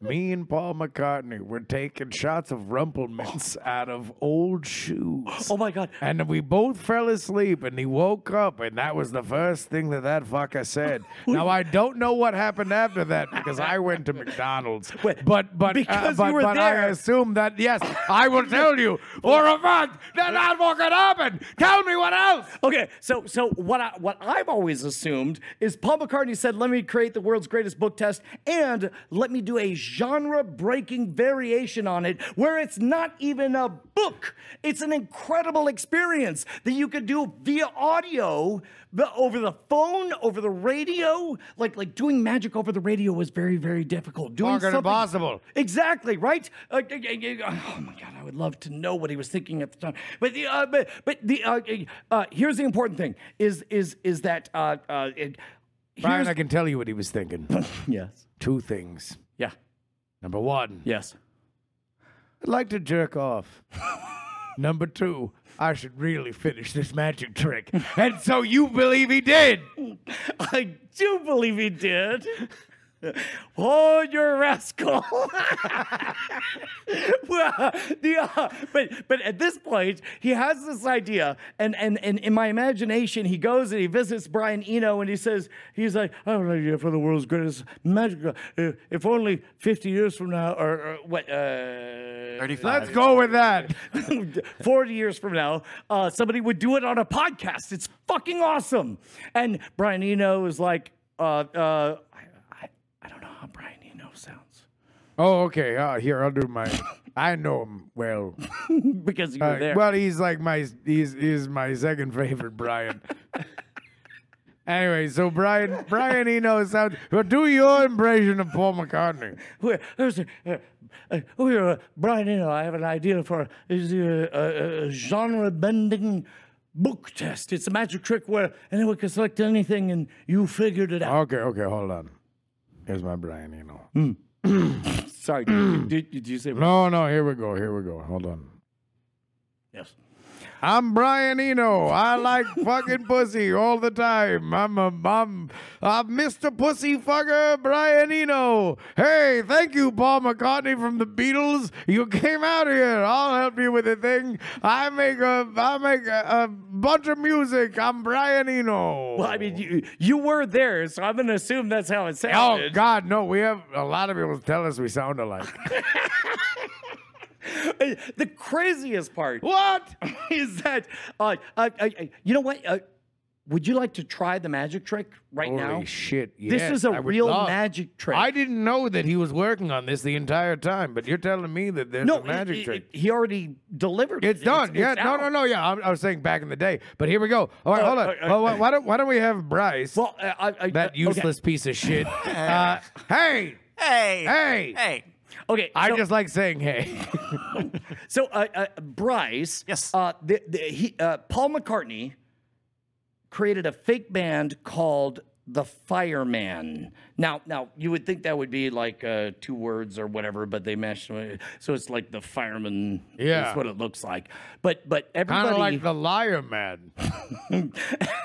[0.00, 5.48] Me and Paul McCartney were taking shots of Rumple Minze out of old shoes.
[5.50, 5.90] Oh my God.
[6.00, 9.90] And we both fell asleep, and he woke up, and that was the first thing
[9.90, 11.02] that that fucker said.
[11.26, 14.92] now I don't know what happened after that because I went to McDonald's.
[15.02, 16.82] Wait, but but uh, because you but, were but there.
[16.82, 20.92] I assume that yes, I will tell you for a fact that that's what could
[20.92, 21.40] happen.
[21.58, 22.46] Tell me what else.
[22.62, 26.82] Okay, so so what I what I've always assumed is Paul McCartney said, "Let me
[26.82, 32.04] create the world's greatest book test and let me do a genre breaking variation on
[32.04, 34.34] it where it's not even a book.
[34.62, 38.62] It's an incredible experience that you could do via audio,
[39.16, 41.36] over the phone, over the radio.
[41.56, 44.34] Like, like doing magic over the radio was very, very difficult.
[44.34, 45.42] Doing something- impossible.
[45.54, 46.48] Exactly, right?
[46.70, 49.78] Uh, oh my God, I would love to know what he was thinking at the
[49.78, 49.94] time.
[50.20, 51.60] But the, uh, but, but the, uh,
[52.10, 55.36] uh, here's the important thing: is is is that uh, uh, it,
[56.00, 57.46] Brian, I can tell you what he was thinking.
[57.88, 59.18] yes, Two things.
[59.36, 59.50] yeah,
[60.22, 61.14] Number one, yes.
[62.42, 63.62] I'd like to jerk off.
[64.58, 67.70] Number two, I should really finish this magic trick.
[67.96, 69.60] And so you believe he did?
[70.40, 72.26] I do believe he did.
[73.56, 75.04] Oh, you're a rascal.
[77.28, 77.70] well,
[78.02, 82.32] the, uh, but but at this point, he has this idea, and, and and in
[82.32, 86.32] my imagination, he goes and he visits Brian Eno, and he says, he's like, I
[86.32, 88.18] have an idea for the world's greatest magic.
[88.24, 91.28] Uh, if only 50 years from now, or, or what?
[91.28, 92.64] Uh, 35.
[92.64, 93.74] Let's go with that.
[94.62, 97.72] 40 years from now, uh, somebody would do it on a podcast.
[97.72, 98.98] It's fucking awesome.
[99.34, 102.20] And Brian Eno is like, uh, uh, I,
[102.52, 102.68] I,
[103.02, 104.66] I don't know how Brian Eno sounds
[105.18, 105.76] Oh, okay.
[105.76, 106.70] Uh, here, I'll do my.
[107.16, 108.34] I know him well.
[109.04, 109.74] because you were Uh, there.
[109.74, 113.02] well, he's like my he's he's my second favorite Brian.
[114.66, 116.94] anyway, so Brian Brian Eno sounds.
[117.10, 119.36] Well, do your impression of Paul McCartney.
[119.60, 120.58] Where, there's a, uh,
[121.10, 124.90] uh, oh, here, uh, Brian Eno, I have an idea for is a, a, a
[124.90, 126.24] genre-bending
[126.74, 127.52] book test.
[127.52, 131.22] It's a magic trick where anyone can select anything, and you figured it out.
[131.22, 132.10] Okay, okay, hold on.
[132.86, 134.16] Here's my Brian Eno.
[135.28, 137.54] Sorry, did, did, did you say No, no, here we go.
[137.54, 138.00] Here we go.
[138.00, 138.48] Hold on.
[139.74, 139.92] yes?
[140.60, 141.86] I'm Brian Eno.
[141.86, 144.52] I like fucking pussy all the time.
[144.52, 145.50] I'm a I'm,
[145.80, 146.56] I'm Mr.
[146.56, 148.76] Pussy Fucker Brian Eno.
[148.96, 151.70] Hey, thank you, Paul McCartney from the Beatles.
[151.86, 153.04] You came out here.
[153.04, 154.40] I'll help you with the thing.
[154.60, 157.78] I make a I make a, a bunch of music.
[157.78, 159.16] I'm Brian Eno.
[159.16, 162.62] Well, I mean, you, you were there, so I'm to assume that's how it sounds.
[162.64, 162.68] Oh.
[162.72, 163.24] God, no!
[163.24, 165.46] We have a lot of people tell us we sound alike.
[168.16, 169.94] the craziest part what?
[170.30, 170.86] is that,
[171.20, 172.66] uh, I, I, I- you know what?
[172.66, 172.78] Uh,
[173.48, 175.72] would you like to try the magic trick right Holy now?
[175.76, 176.34] Holy shit!
[176.38, 178.14] This is a I real love- magic trick.
[178.18, 181.50] I didn't know that he was working on this the entire time, but you're telling
[181.50, 182.84] me that there's no, a magic it- trick.
[182.92, 184.22] it- he already delivered.
[184.22, 184.44] it's it.
[184.44, 184.74] done.
[184.74, 184.92] yeah.
[184.92, 185.20] it's no, out.
[185.20, 185.44] no, no.
[185.44, 185.66] Yeah.
[185.66, 187.48] I, I was saying back in the day, but here we go.
[187.64, 188.08] All right, Uh, hold on.
[188.08, 190.70] uh, uh, well, why, why don't Why don't we have Bryce, Well, uh, I, I,
[190.72, 190.98] that okay.
[190.98, 192.06] useless piece of shit?
[192.26, 194.24] uh, hey, Hey.
[194.26, 194.74] hey.
[194.76, 195.04] Hey.
[195.50, 197.00] Okay, I so, just like saying hey.
[198.08, 199.64] so uh, uh, Bryce.
[199.66, 199.94] Yes.
[199.94, 202.14] Uh, the, the, he, uh, Paul McCartney
[203.30, 205.20] created a fake band called
[205.50, 206.92] the Fireman.
[207.16, 210.64] Now, now you would think that would be like uh, two words or whatever, but
[210.64, 211.10] they mashed.
[211.58, 213.02] So it's like the Fireman.
[213.18, 213.50] Yeah.
[213.50, 214.28] is what it looks like.
[214.60, 217.72] But but everybody kind everybody, of like the liar man.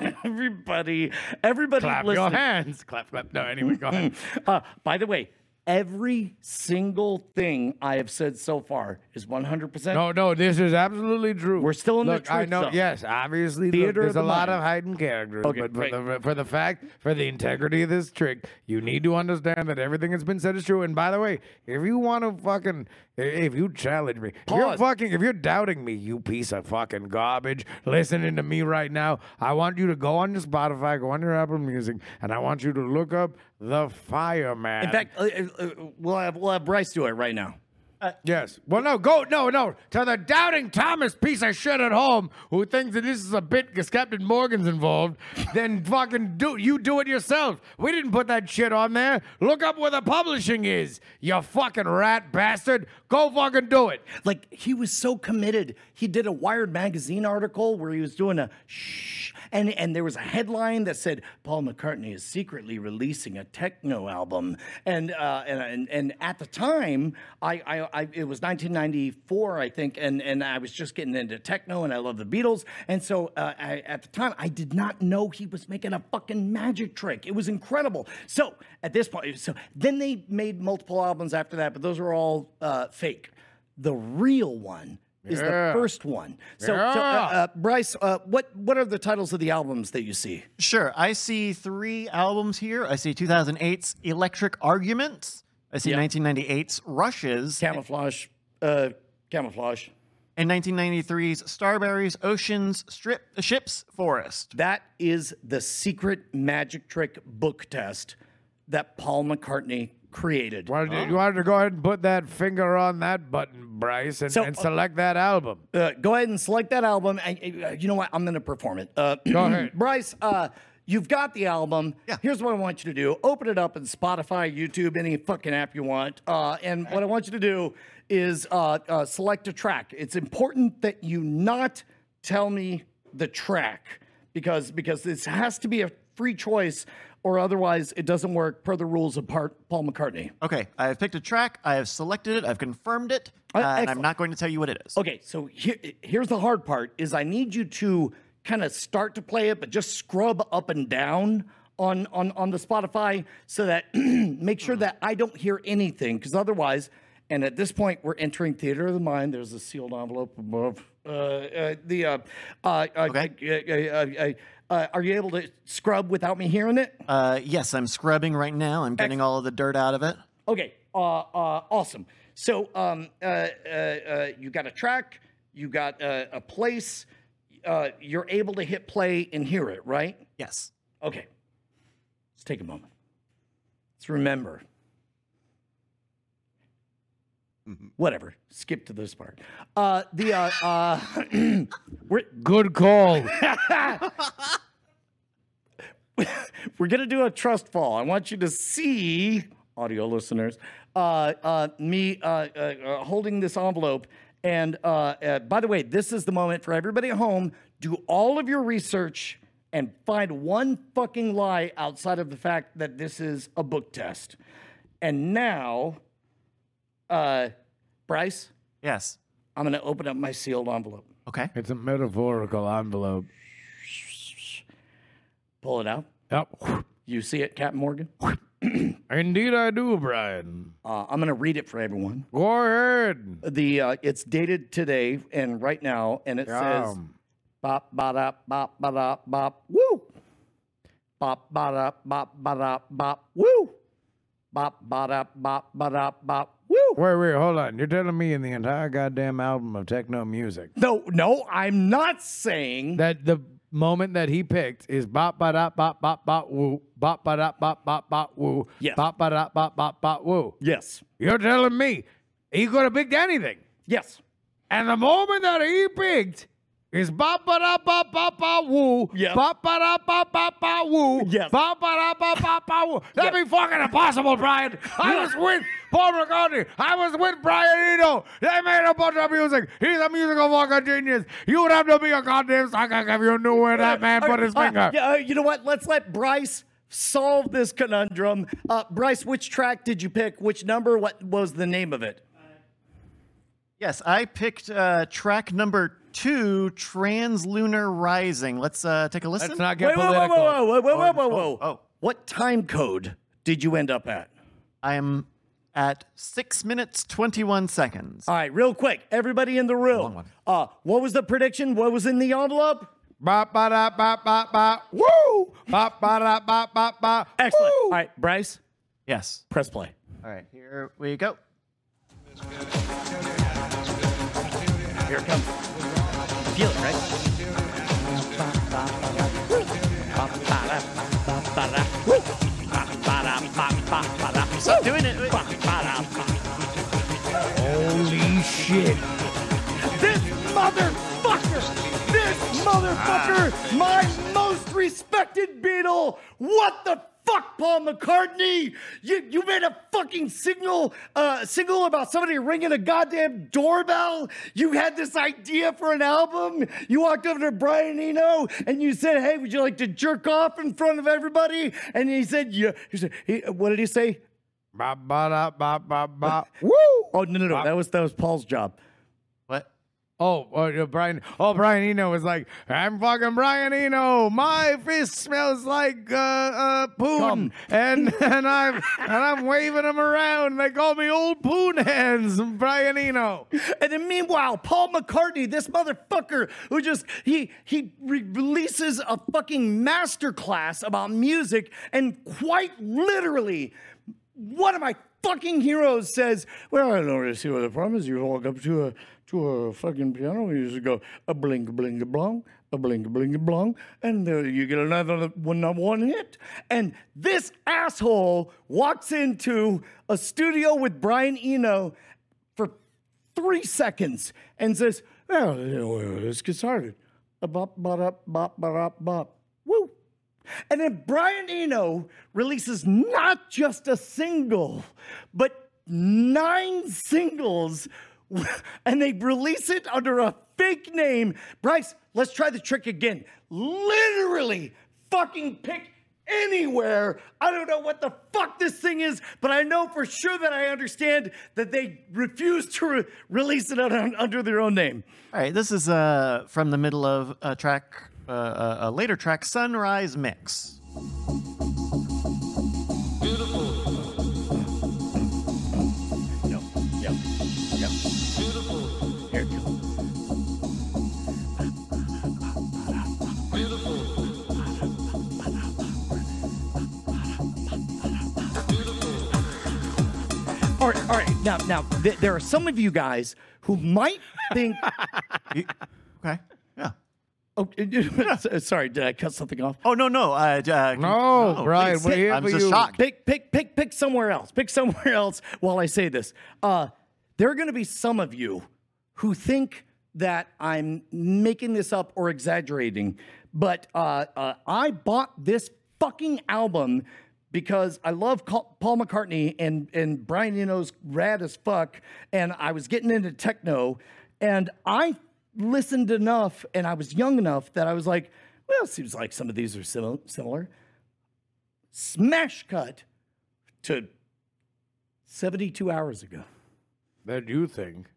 [0.25, 1.11] everybody,
[1.41, 2.83] everybody Clap your hands.
[2.83, 3.31] Clap, clap.
[3.33, 4.13] No, anyway, go ahead.
[4.45, 5.29] Uh, by the way,
[5.65, 9.93] every single thing I have said so far is 100%.
[9.93, 11.61] No, no, this is absolutely true.
[11.61, 12.63] We're still in the look, I know.
[12.63, 12.73] zone.
[12.73, 13.71] Yes, obviously.
[13.71, 16.45] Theater of there's the a lot of hidden characters, Okay, but for the, for the
[16.45, 20.39] fact, for the integrity of this trick, you need to understand that everything that's been
[20.39, 20.81] said is true.
[20.81, 22.87] And by the way, if you want to fucking,
[23.17, 27.09] if you challenge me, if you're fucking, if you're doubting me, you piece of fucking
[27.09, 31.11] garbage, listening to me right now, I want you to go on your Spotify, go
[31.11, 34.85] on your Apple Music, and I want you to look up the Fireman.
[34.85, 37.55] In fact, uh, uh, uh, we'll have we'll have Bryce do it right now.
[38.23, 38.59] Yes.
[38.67, 39.75] Well, no, go, no, no.
[39.91, 43.41] To the doubting Thomas piece of shit at home who thinks that this is a
[43.41, 45.17] bit because Captain Morgan's involved,
[45.53, 47.61] then fucking do, you do it yourself.
[47.77, 49.21] We didn't put that shit on there.
[49.39, 52.87] Look up where the publishing is, you fucking rat bastard.
[53.09, 54.01] Go fucking do it.
[54.25, 55.75] Like he was so committed.
[55.93, 60.03] He did a Wired magazine article where he was doing a shh, and and there
[60.03, 65.43] was a headline that said Paul McCartney is secretly releasing a techno album, and uh,
[65.45, 70.21] and, and and at the time, I, I, I it was 1994, I think, and
[70.21, 73.53] and I was just getting into techno, and I love the Beatles, and so uh,
[73.57, 77.25] I, at the time, I did not know he was making a fucking magic trick.
[77.25, 78.07] It was incredible.
[78.27, 82.13] So at this point, so then they made multiple albums after that, but those were
[82.13, 83.31] all uh, fake.
[83.77, 86.37] The real one is the first one.
[86.57, 90.03] So, so uh, uh, Bryce, uh, what what are the titles of the albums that
[90.03, 90.43] you see?
[90.59, 90.93] Sure.
[90.95, 92.85] I see three albums here.
[92.85, 95.42] I see 2008's Electric Arguments.
[95.73, 95.97] I see Yeah.
[95.97, 97.59] 1998's Rushes.
[97.59, 98.27] Camouflage,
[98.61, 98.89] uh,
[99.31, 99.89] camouflage.
[100.37, 104.55] and 1993's Strawberries, Oceans, Strip, Ships, Forest.
[104.57, 108.15] That is the secret magic trick book test
[108.67, 110.69] that Paul McCartney created.
[110.69, 113.79] Why don't you, why don't you go ahead and put that finger on that button,
[113.79, 115.59] Bryce, and, So, and uh, select that album?
[115.73, 117.19] Uh, go ahead and select that album.
[117.25, 118.09] And uh, you know what?
[118.13, 118.89] I'm going to perform it.
[118.95, 119.71] Uh, Go ahead.
[119.77, 120.13] Bryce.
[120.85, 121.95] You've got the album.
[122.07, 122.17] Yeah.
[122.21, 125.53] Here's what I want you to do: open it up in Spotify, YouTube, any fucking
[125.53, 126.21] app you want.
[126.27, 127.73] Uh, and what I want you to do
[128.09, 129.93] is uh, uh, select a track.
[129.97, 131.83] It's important that you not
[132.21, 134.01] tell me the track
[134.33, 136.85] because because this has to be a free choice,
[137.23, 140.31] or otherwise it doesn't work per the rules of part Paul McCartney.
[140.41, 141.59] Okay, I have picked a track.
[141.63, 142.45] I have selected it.
[142.45, 144.97] I've confirmed it, Uh, uh, and I'm not going to tell you what it is.
[144.97, 148.11] Okay, so here, here's the hard part: is I need you to
[148.43, 151.45] kind of start to play it, but just scrub up and down
[151.79, 156.35] on on on the Spotify so that make sure that I don't hear anything, because
[156.35, 156.89] otherwise.
[157.29, 159.33] And at this point, we're entering theater of the mind.
[159.33, 160.83] There's a sealed envelope above.
[161.05, 162.17] Uh, uh, the uh,
[162.63, 163.31] uh, uh, Okay.
[163.41, 164.33] uh, uh, uh,
[164.69, 166.93] uh, are you able to scrub without me hearing it?
[167.07, 168.83] Uh, yes, I'm scrubbing right now.
[168.83, 170.15] I'm getting all of the dirt out of it.
[170.47, 172.05] Okay, uh, uh, awesome.
[172.35, 175.21] So um, uh, uh, uh, you got a track,
[175.53, 177.05] you got uh, a place,
[177.65, 180.17] uh, you're able to hit play and hear it, right?
[180.37, 180.71] Yes.
[181.01, 181.27] Okay,
[182.35, 182.91] let's take a moment.
[183.97, 184.61] Let's remember.
[187.95, 188.35] Whatever.
[188.49, 189.39] Skip to this part.
[189.77, 190.99] Uh, the uh, uh,
[192.09, 193.21] we're Good call.
[196.77, 197.95] we're gonna do a trust fall.
[197.95, 199.45] I want you to see,
[199.77, 200.57] audio listeners,
[200.95, 204.07] uh, uh, me uh, uh, uh, holding this envelope.
[204.43, 207.53] And uh, uh, by the way, this is the moment for everybody at home.
[207.79, 209.39] Do all of your research
[209.71, 214.35] and find one fucking lie outside of the fact that this is a book test.
[215.01, 215.97] And now,
[217.09, 217.49] uh,
[218.07, 218.49] Bryce,
[218.81, 219.17] Yes.
[219.55, 221.05] I'm gonna open up my sealed envelope.
[221.27, 221.49] Okay.
[221.55, 223.25] it's a metaphorical envelope.
[225.61, 226.05] Pull it out.
[226.31, 226.83] Yep.
[227.05, 228.09] You see it, Captain Morgan?
[229.11, 230.73] Indeed, I do, Brian.
[230.85, 232.25] Uh, I'm gonna read it for everyone.
[232.33, 233.39] Go ahead.
[233.53, 237.13] The uh, it's dated today and right now, and it says Um,
[237.61, 240.01] bop ba da bop ba da bop woo,
[241.19, 243.69] bop ba da bop ba da bop woo,
[244.51, 246.77] bop ba da bop ba da bop woo.
[246.97, 247.77] wait, wait, hold on.
[247.77, 252.21] You're telling me in the entire goddamn album of techno music No, no, I'm not
[252.21, 253.39] saying that the
[253.73, 257.51] moment that he picked is bop ba da bop bop bop woo, bop ba da
[257.59, 258.95] bop bop bop woo, Yes.
[258.95, 260.53] bop ba da bop bop bop woo.
[260.61, 262.03] yes, You're telling me
[262.51, 263.57] he could have picked anything.
[263.87, 264.21] yes,
[264.69, 266.47] And the moment that he picked
[266.93, 269.09] is bop ba da bop bop bop woo.
[269.13, 269.35] Yep.
[269.35, 271.23] Bop ba da bop bop bop woo.
[271.27, 271.51] Yes.
[271.51, 273.01] Bop ba da bop bop bop woo.
[273.15, 274.77] That'd be fucking impossible, Brian.
[274.97, 276.65] I was with Paul McCartney.
[276.77, 278.23] I was with Brian Eno.
[278.39, 279.67] They made a bunch of music.
[279.81, 281.25] He's a musical fucking genius.
[281.47, 284.39] You would have to be a goddamn psychic if you knew where that man put
[284.39, 284.91] his Uh, finger.
[284.93, 285.65] yeah, uh, you know what?
[285.65, 288.45] Let's let Bryce solve this conundrum.
[288.69, 290.39] Uh, Bryce, which track did you pick?
[290.39, 290.97] Which number?
[290.97, 292.21] What was the name of it?
[293.83, 298.57] Yes, I picked uh, track number two, Translunar Rising.
[298.57, 299.49] Let's uh, take a listen.
[299.49, 300.37] Let's not get Wait, whoa, whoa, political.
[300.37, 301.59] whoa, whoa, whoa, whoa, whoa, oh, whoa.
[301.61, 301.79] oh.
[301.99, 304.29] What time code did you end up at?
[304.81, 305.27] I am
[305.75, 308.23] at six minutes, 21 seconds.
[308.29, 310.13] All right, real quick, everybody in the room.
[310.13, 310.25] one.
[310.47, 311.75] Uh, what was the prediction?
[311.75, 312.87] What was in the envelope?
[313.19, 315.51] Bop ba da bop bop bop woo.
[315.67, 317.27] Bop ba da bop bop bop.
[317.37, 317.73] Excellent.
[317.81, 317.83] woo.
[317.87, 318.59] All right, Bryce,
[319.07, 319.43] Yes.
[319.49, 319.89] press play.
[320.23, 321.35] All right, here we go.
[325.07, 325.43] Here it comes.
[326.55, 326.95] Feel it, right?
[334.59, 335.15] Stop doing it.
[337.59, 338.97] Holy shit.
[339.99, 340.19] This
[340.53, 341.61] motherfucker!
[342.11, 343.77] This motherfucker!
[343.77, 346.17] My most respected Beatle!
[346.37, 348.73] What the fuck, Paul McCartney?
[349.01, 354.29] You you made a fucking signal uh single about somebody ringing a goddamn doorbell?
[354.53, 356.67] You had this idea for an album?
[356.87, 360.27] You walked over to Brian Eno and you said, Hey, would you like to jerk
[360.27, 361.73] off in front of everybody?
[361.93, 362.71] And he said, Yeah.
[362.89, 364.19] He said, he, what did he say?
[364.73, 366.47] Bop ba da bop bop bop.
[366.61, 366.71] Woo.
[367.13, 368.73] Oh no no no, that was that was Paul's job.
[370.23, 370.47] What?
[370.53, 371.21] Oh, yeah, Brian.
[371.39, 374.29] Oh, Brian Eno was like, I'm fucking Brian Eno.
[374.29, 380.57] My fist smells like uh, uh, poon, and and I'm and I'm waving them around.
[380.57, 383.47] They call me old poon hands, Brian Eno.
[383.81, 389.83] And then meanwhile, Paul McCartney, this motherfucker who just he he re- releases a fucking
[389.83, 393.73] masterclass about music and quite literally
[394.35, 398.07] one of my fucking heroes says, "Well, I don't really see what the problem is.
[398.07, 398.93] You walk up to a
[399.27, 403.39] to a fucking piano, you just go a blink, blink, a blong, a blink, blink,
[403.39, 406.37] blong, and there you get another one number one hit."
[406.69, 411.95] And this asshole walks into a studio with Brian Eno
[412.55, 412.71] for
[413.35, 416.95] three seconds and says, "Well, let's get started."
[417.41, 419.32] A bop, bop, bop, bop, bop, bop.
[420.69, 424.83] And then Brian Eno releases not just a single,
[425.33, 427.87] but nine singles,
[428.85, 431.35] and they release it under a fake name.
[431.61, 433.25] Bryce, let's try the trick again.
[433.49, 434.73] Literally
[435.11, 435.89] fucking pick
[436.27, 437.19] anywhere.
[437.41, 440.53] I don't know what the fuck this thing is, but I know for sure that
[440.53, 445.03] I understand that they refuse to re- release it un- under their own name.
[445.33, 449.15] All right, this is uh, from the middle of a track, uh, a, a later
[449.15, 450.79] track, Sunrise Mix.
[456.45, 456.59] No,
[456.99, 457.11] yeah,
[457.75, 457.87] yeah.
[459.31, 460.83] Here it goes.
[470.81, 471.29] All right, all right.
[471.43, 474.19] Now, now, th- there are some of you guys who might
[474.53, 474.75] think.
[476.25, 476.39] Okay.
[477.77, 478.37] Yeah.
[478.51, 479.77] oh, sorry, did I cut something off?
[479.85, 480.31] Oh no no.
[480.33, 482.05] Uh, uh, No, Brian, please.
[482.05, 482.69] we're here I'm for just you.
[482.71, 482.97] shocked.
[482.97, 484.51] Pick, pick, pick, pick somewhere else.
[484.51, 486.33] Pick somewhere else while I say this.
[486.63, 486.87] Uh,
[487.37, 488.63] there are going to be some of you
[489.15, 489.85] who think
[490.15, 493.17] that I'm making this up or exaggerating,
[493.53, 497.03] but uh, uh, I bought this fucking album
[497.51, 502.01] because I love Paul McCartney and and Brian Eno's rad as fuck,
[502.31, 503.99] and I was getting into techno,
[504.41, 505.15] and I
[505.55, 508.31] listened enough, and I was young enough that I was like,
[508.67, 510.69] well, seems like some of these are simil- similar.
[511.91, 513.03] Smash cut
[513.83, 514.07] to
[515.25, 516.43] 72 hours ago.
[517.25, 518.07] That you think?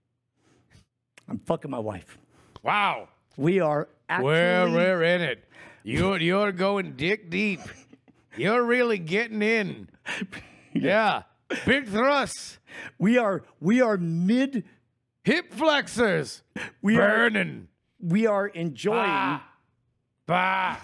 [1.28, 2.18] I'm fucking my wife.
[2.62, 3.08] Wow.
[3.36, 4.26] We are actually.
[4.26, 5.44] Well, we're in it.
[5.82, 7.60] You're you're going dick deep.
[8.36, 9.88] You're really getting in.
[10.74, 11.22] Yeah.
[11.64, 12.58] Big thrusts.
[12.98, 13.44] We are.
[13.60, 14.64] We are mid.
[15.26, 16.44] Hip flexors.
[16.82, 17.08] We are.
[17.08, 17.66] Burning.
[18.00, 19.10] We are enjoying.
[19.10, 19.44] Ah.
[20.24, 20.76] Bah.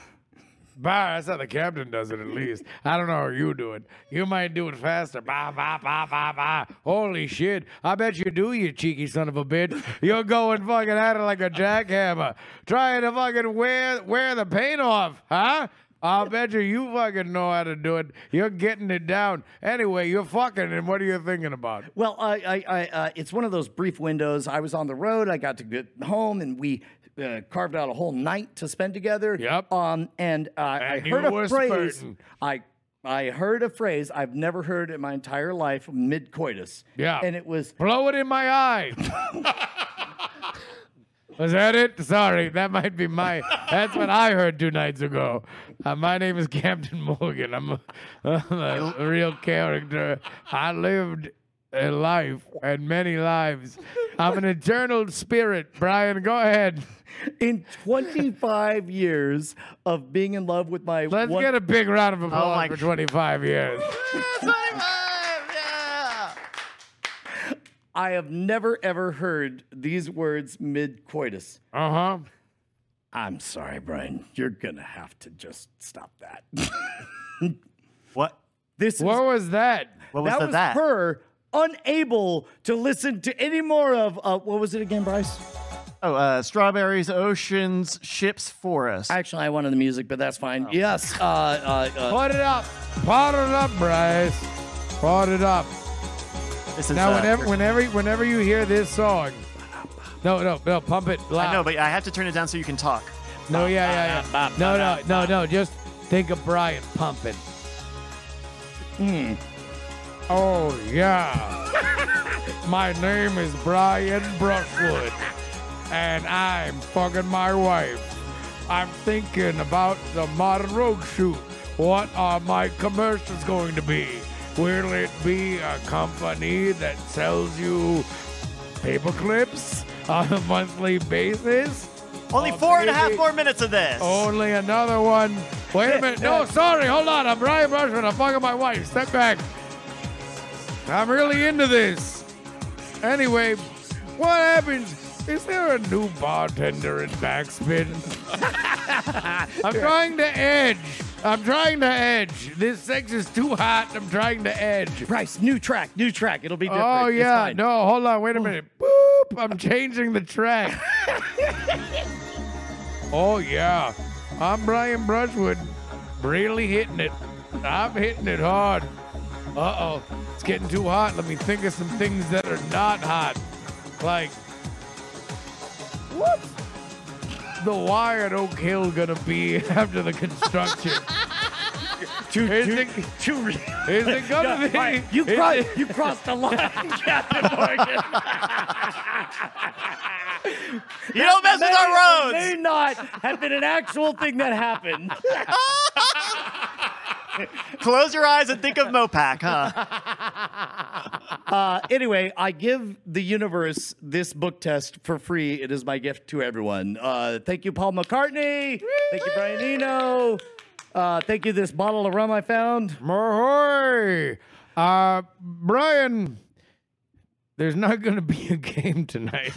[0.76, 2.64] Bah, that's how the captain does it at least.
[2.84, 3.84] I don't know how you do it.
[4.10, 5.20] You might do it faster.
[5.20, 6.64] Bah, bah, bah, bah, bah.
[6.82, 7.66] Holy shit.
[7.84, 9.80] I bet you do, you cheeky son of a bitch.
[10.02, 12.34] You're going fucking at it like a jackhammer.
[12.66, 15.68] Trying to fucking wear, wear the paint off, huh?
[16.02, 18.08] I'll bet you you fucking know how to do it.
[18.30, 19.44] You're getting it down.
[19.62, 21.84] Anyway, you're fucking, and what are you thinking about?
[21.94, 24.48] Well, I, I, I uh, it's one of those brief windows.
[24.48, 25.28] I was on the road.
[25.28, 26.82] I got to get home, and we
[27.22, 29.36] uh, carved out a whole night to spend together.
[29.38, 29.72] Yep.
[29.72, 31.96] Um, and uh, I And you heard a phrase.
[31.96, 32.18] spurting.
[32.40, 32.62] I
[33.04, 36.84] I heard a phrase I've never heard in my entire life mid coitus.
[36.96, 37.20] Yeah.
[37.22, 38.92] And it was Blow it in my eye.
[41.38, 41.98] Was that it?
[42.04, 43.42] Sorry, that might be my.
[43.70, 45.42] That's what I heard two nights ago.
[45.84, 47.54] Uh, my name is Captain Morgan.
[47.54, 47.80] I'm a,
[48.24, 50.20] I'm a real character.
[50.50, 51.30] I lived
[51.72, 53.78] a life and many lives.
[54.18, 55.68] I'm an eternal spirit.
[55.78, 56.82] Brian, go ahead.
[57.40, 59.54] in 25 years
[59.86, 62.68] of being in love with my Let's one- get a big round of applause my
[62.68, 63.82] for 25 years.
[67.94, 68.00] Yeah.
[68.02, 71.60] I have never ever heard these words mid coitus.
[71.72, 72.18] Uh huh.
[73.12, 74.24] I'm sorry, Brian.
[74.34, 76.44] You're gonna have to just stop that.
[78.14, 78.38] What?
[78.78, 79.96] this is What was that?
[80.12, 80.74] What was that the was that?
[80.76, 81.22] her
[81.54, 85.38] unable to listen to any more of uh, what was it again, Bryce?
[86.02, 89.10] Oh, uh, strawberries, oceans, ships, forests.
[89.10, 90.68] Actually, I wanted the music, but that's fine.
[90.72, 91.18] Yes.
[91.20, 92.64] Uh, uh, uh, Put it up.
[93.04, 94.38] Put it up, Bryce.
[95.00, 95.64] Put it up.
[96.76, 99.32] This is Now, uh, whenever, whenever, whenever you hear this song,
[100.24, 101.48] no, no, no, pump it loud.
[101.48, 103.02] I know, but I have to turn it down so you can talk.
[103.50, 104.50] no, yeah, yeah, yeah.
[104.58, 105.46] No, no, no, no.
[105.46, 107.34] Just think of Brian pumping.
[108.96, 109.34] Hmm.
[110.30, 111.58] Oh yeah.
[112.68, 115.12] My name is Brian Brushwood,
[115.90, 118.08] and I'm fucking my wife.
[118.70, 121.36] I'm thinking about the modern rogue shoot.
[121.76, 124.21] What are my commercials going to be?
[124.58, 128.04] Will it be a company that sells you
[128.82, 131.88] paper clips on a monthly basis?
[132.32, 134.00] Only Oh, four and a half more minutes of this.
[134.02, 135.36] Only another one.
[135.74, 136.20] Wait a minute.
[136.20, 136.86] No, sorry.
[136.86, 137.26] Hold on.
[137.26, 138.04] I'm Brian Brushman.
[138.04, 138.86] I'm fucking my wife.
[138.86, 139.38] Step back.
[140.88, 142.24] I'm really into this.
[143.02, 143.54] Anyway,
[144.16, 144.98] what happens?
[145.28, 147.86] Is there a new bartender in Backspin?
[149.64, 150.76] I'm trying to edge.
[151.24, 152.54] I'm trying to edge.
[152.56, 153.88] This sex is too hot.
[153.94, 155.06] I'm trying to edge.
[155.06, 156.40] Bryce, new track, new track.
[156.44, 156.84] It'll be different.
[156.84, 157.44] Oh It's yeah.
[157.44, 157.56] fine.
[157.56, 158.20] No, hold on.
[158.22, 158.64] Wait a minute.
[158.80, 159.38] Boop.
[159.38, 160.78] I'm changing the track.
[163.12, 163.92] oh yeah.
[164.40, 165.58] I'm Brian Brushwood.
[166.22, 167.12] Really hitting it.
[167.64, 168.82] I'm hitting it hard.
[169.56, 170.02] Uh oh.
[170.34, 171.14] It's getting too hot.
[171.16, 173.36] Let me think of some things that are not hot.
[174.02, 174.30] Like
[176.18, 176.40] what?
[177.64, 180.90] The Y at Oak Hill gonna be after the construction?
[182.30, 183.54] Too, Is too, it- too re-
[183.88, 184.68] Is it gonna Yeah, be?
[184.72, 186.56] Brian, you, is crossed, it- you crossed the line,
[187.04, 188.02] Captain Morgan.
[191.14, 192.32] You don't mess with our roads.
[192.34, 195.12] May not have been an actual thing that happened.
[197.80, 199.72] Close your eyes and think of Mopac, huh?
[201.46, 205.54] Uh, anyway, I give the universe this book test for free.
[205.62, 206.98] It is my gift to everyone.
[207.00, 208.82] Uh, thank you, Paul McCartney.
[209.10, 210.36] Thank you, Brian Eno.
[210.94, 212.96] Uh, thank you, this bottle of rum I found.
[213.02, 214.38] Ahoy!
[214.76, 216.38] Uh, Brian,
[217.56, 219.52] there's not going to be a game tonight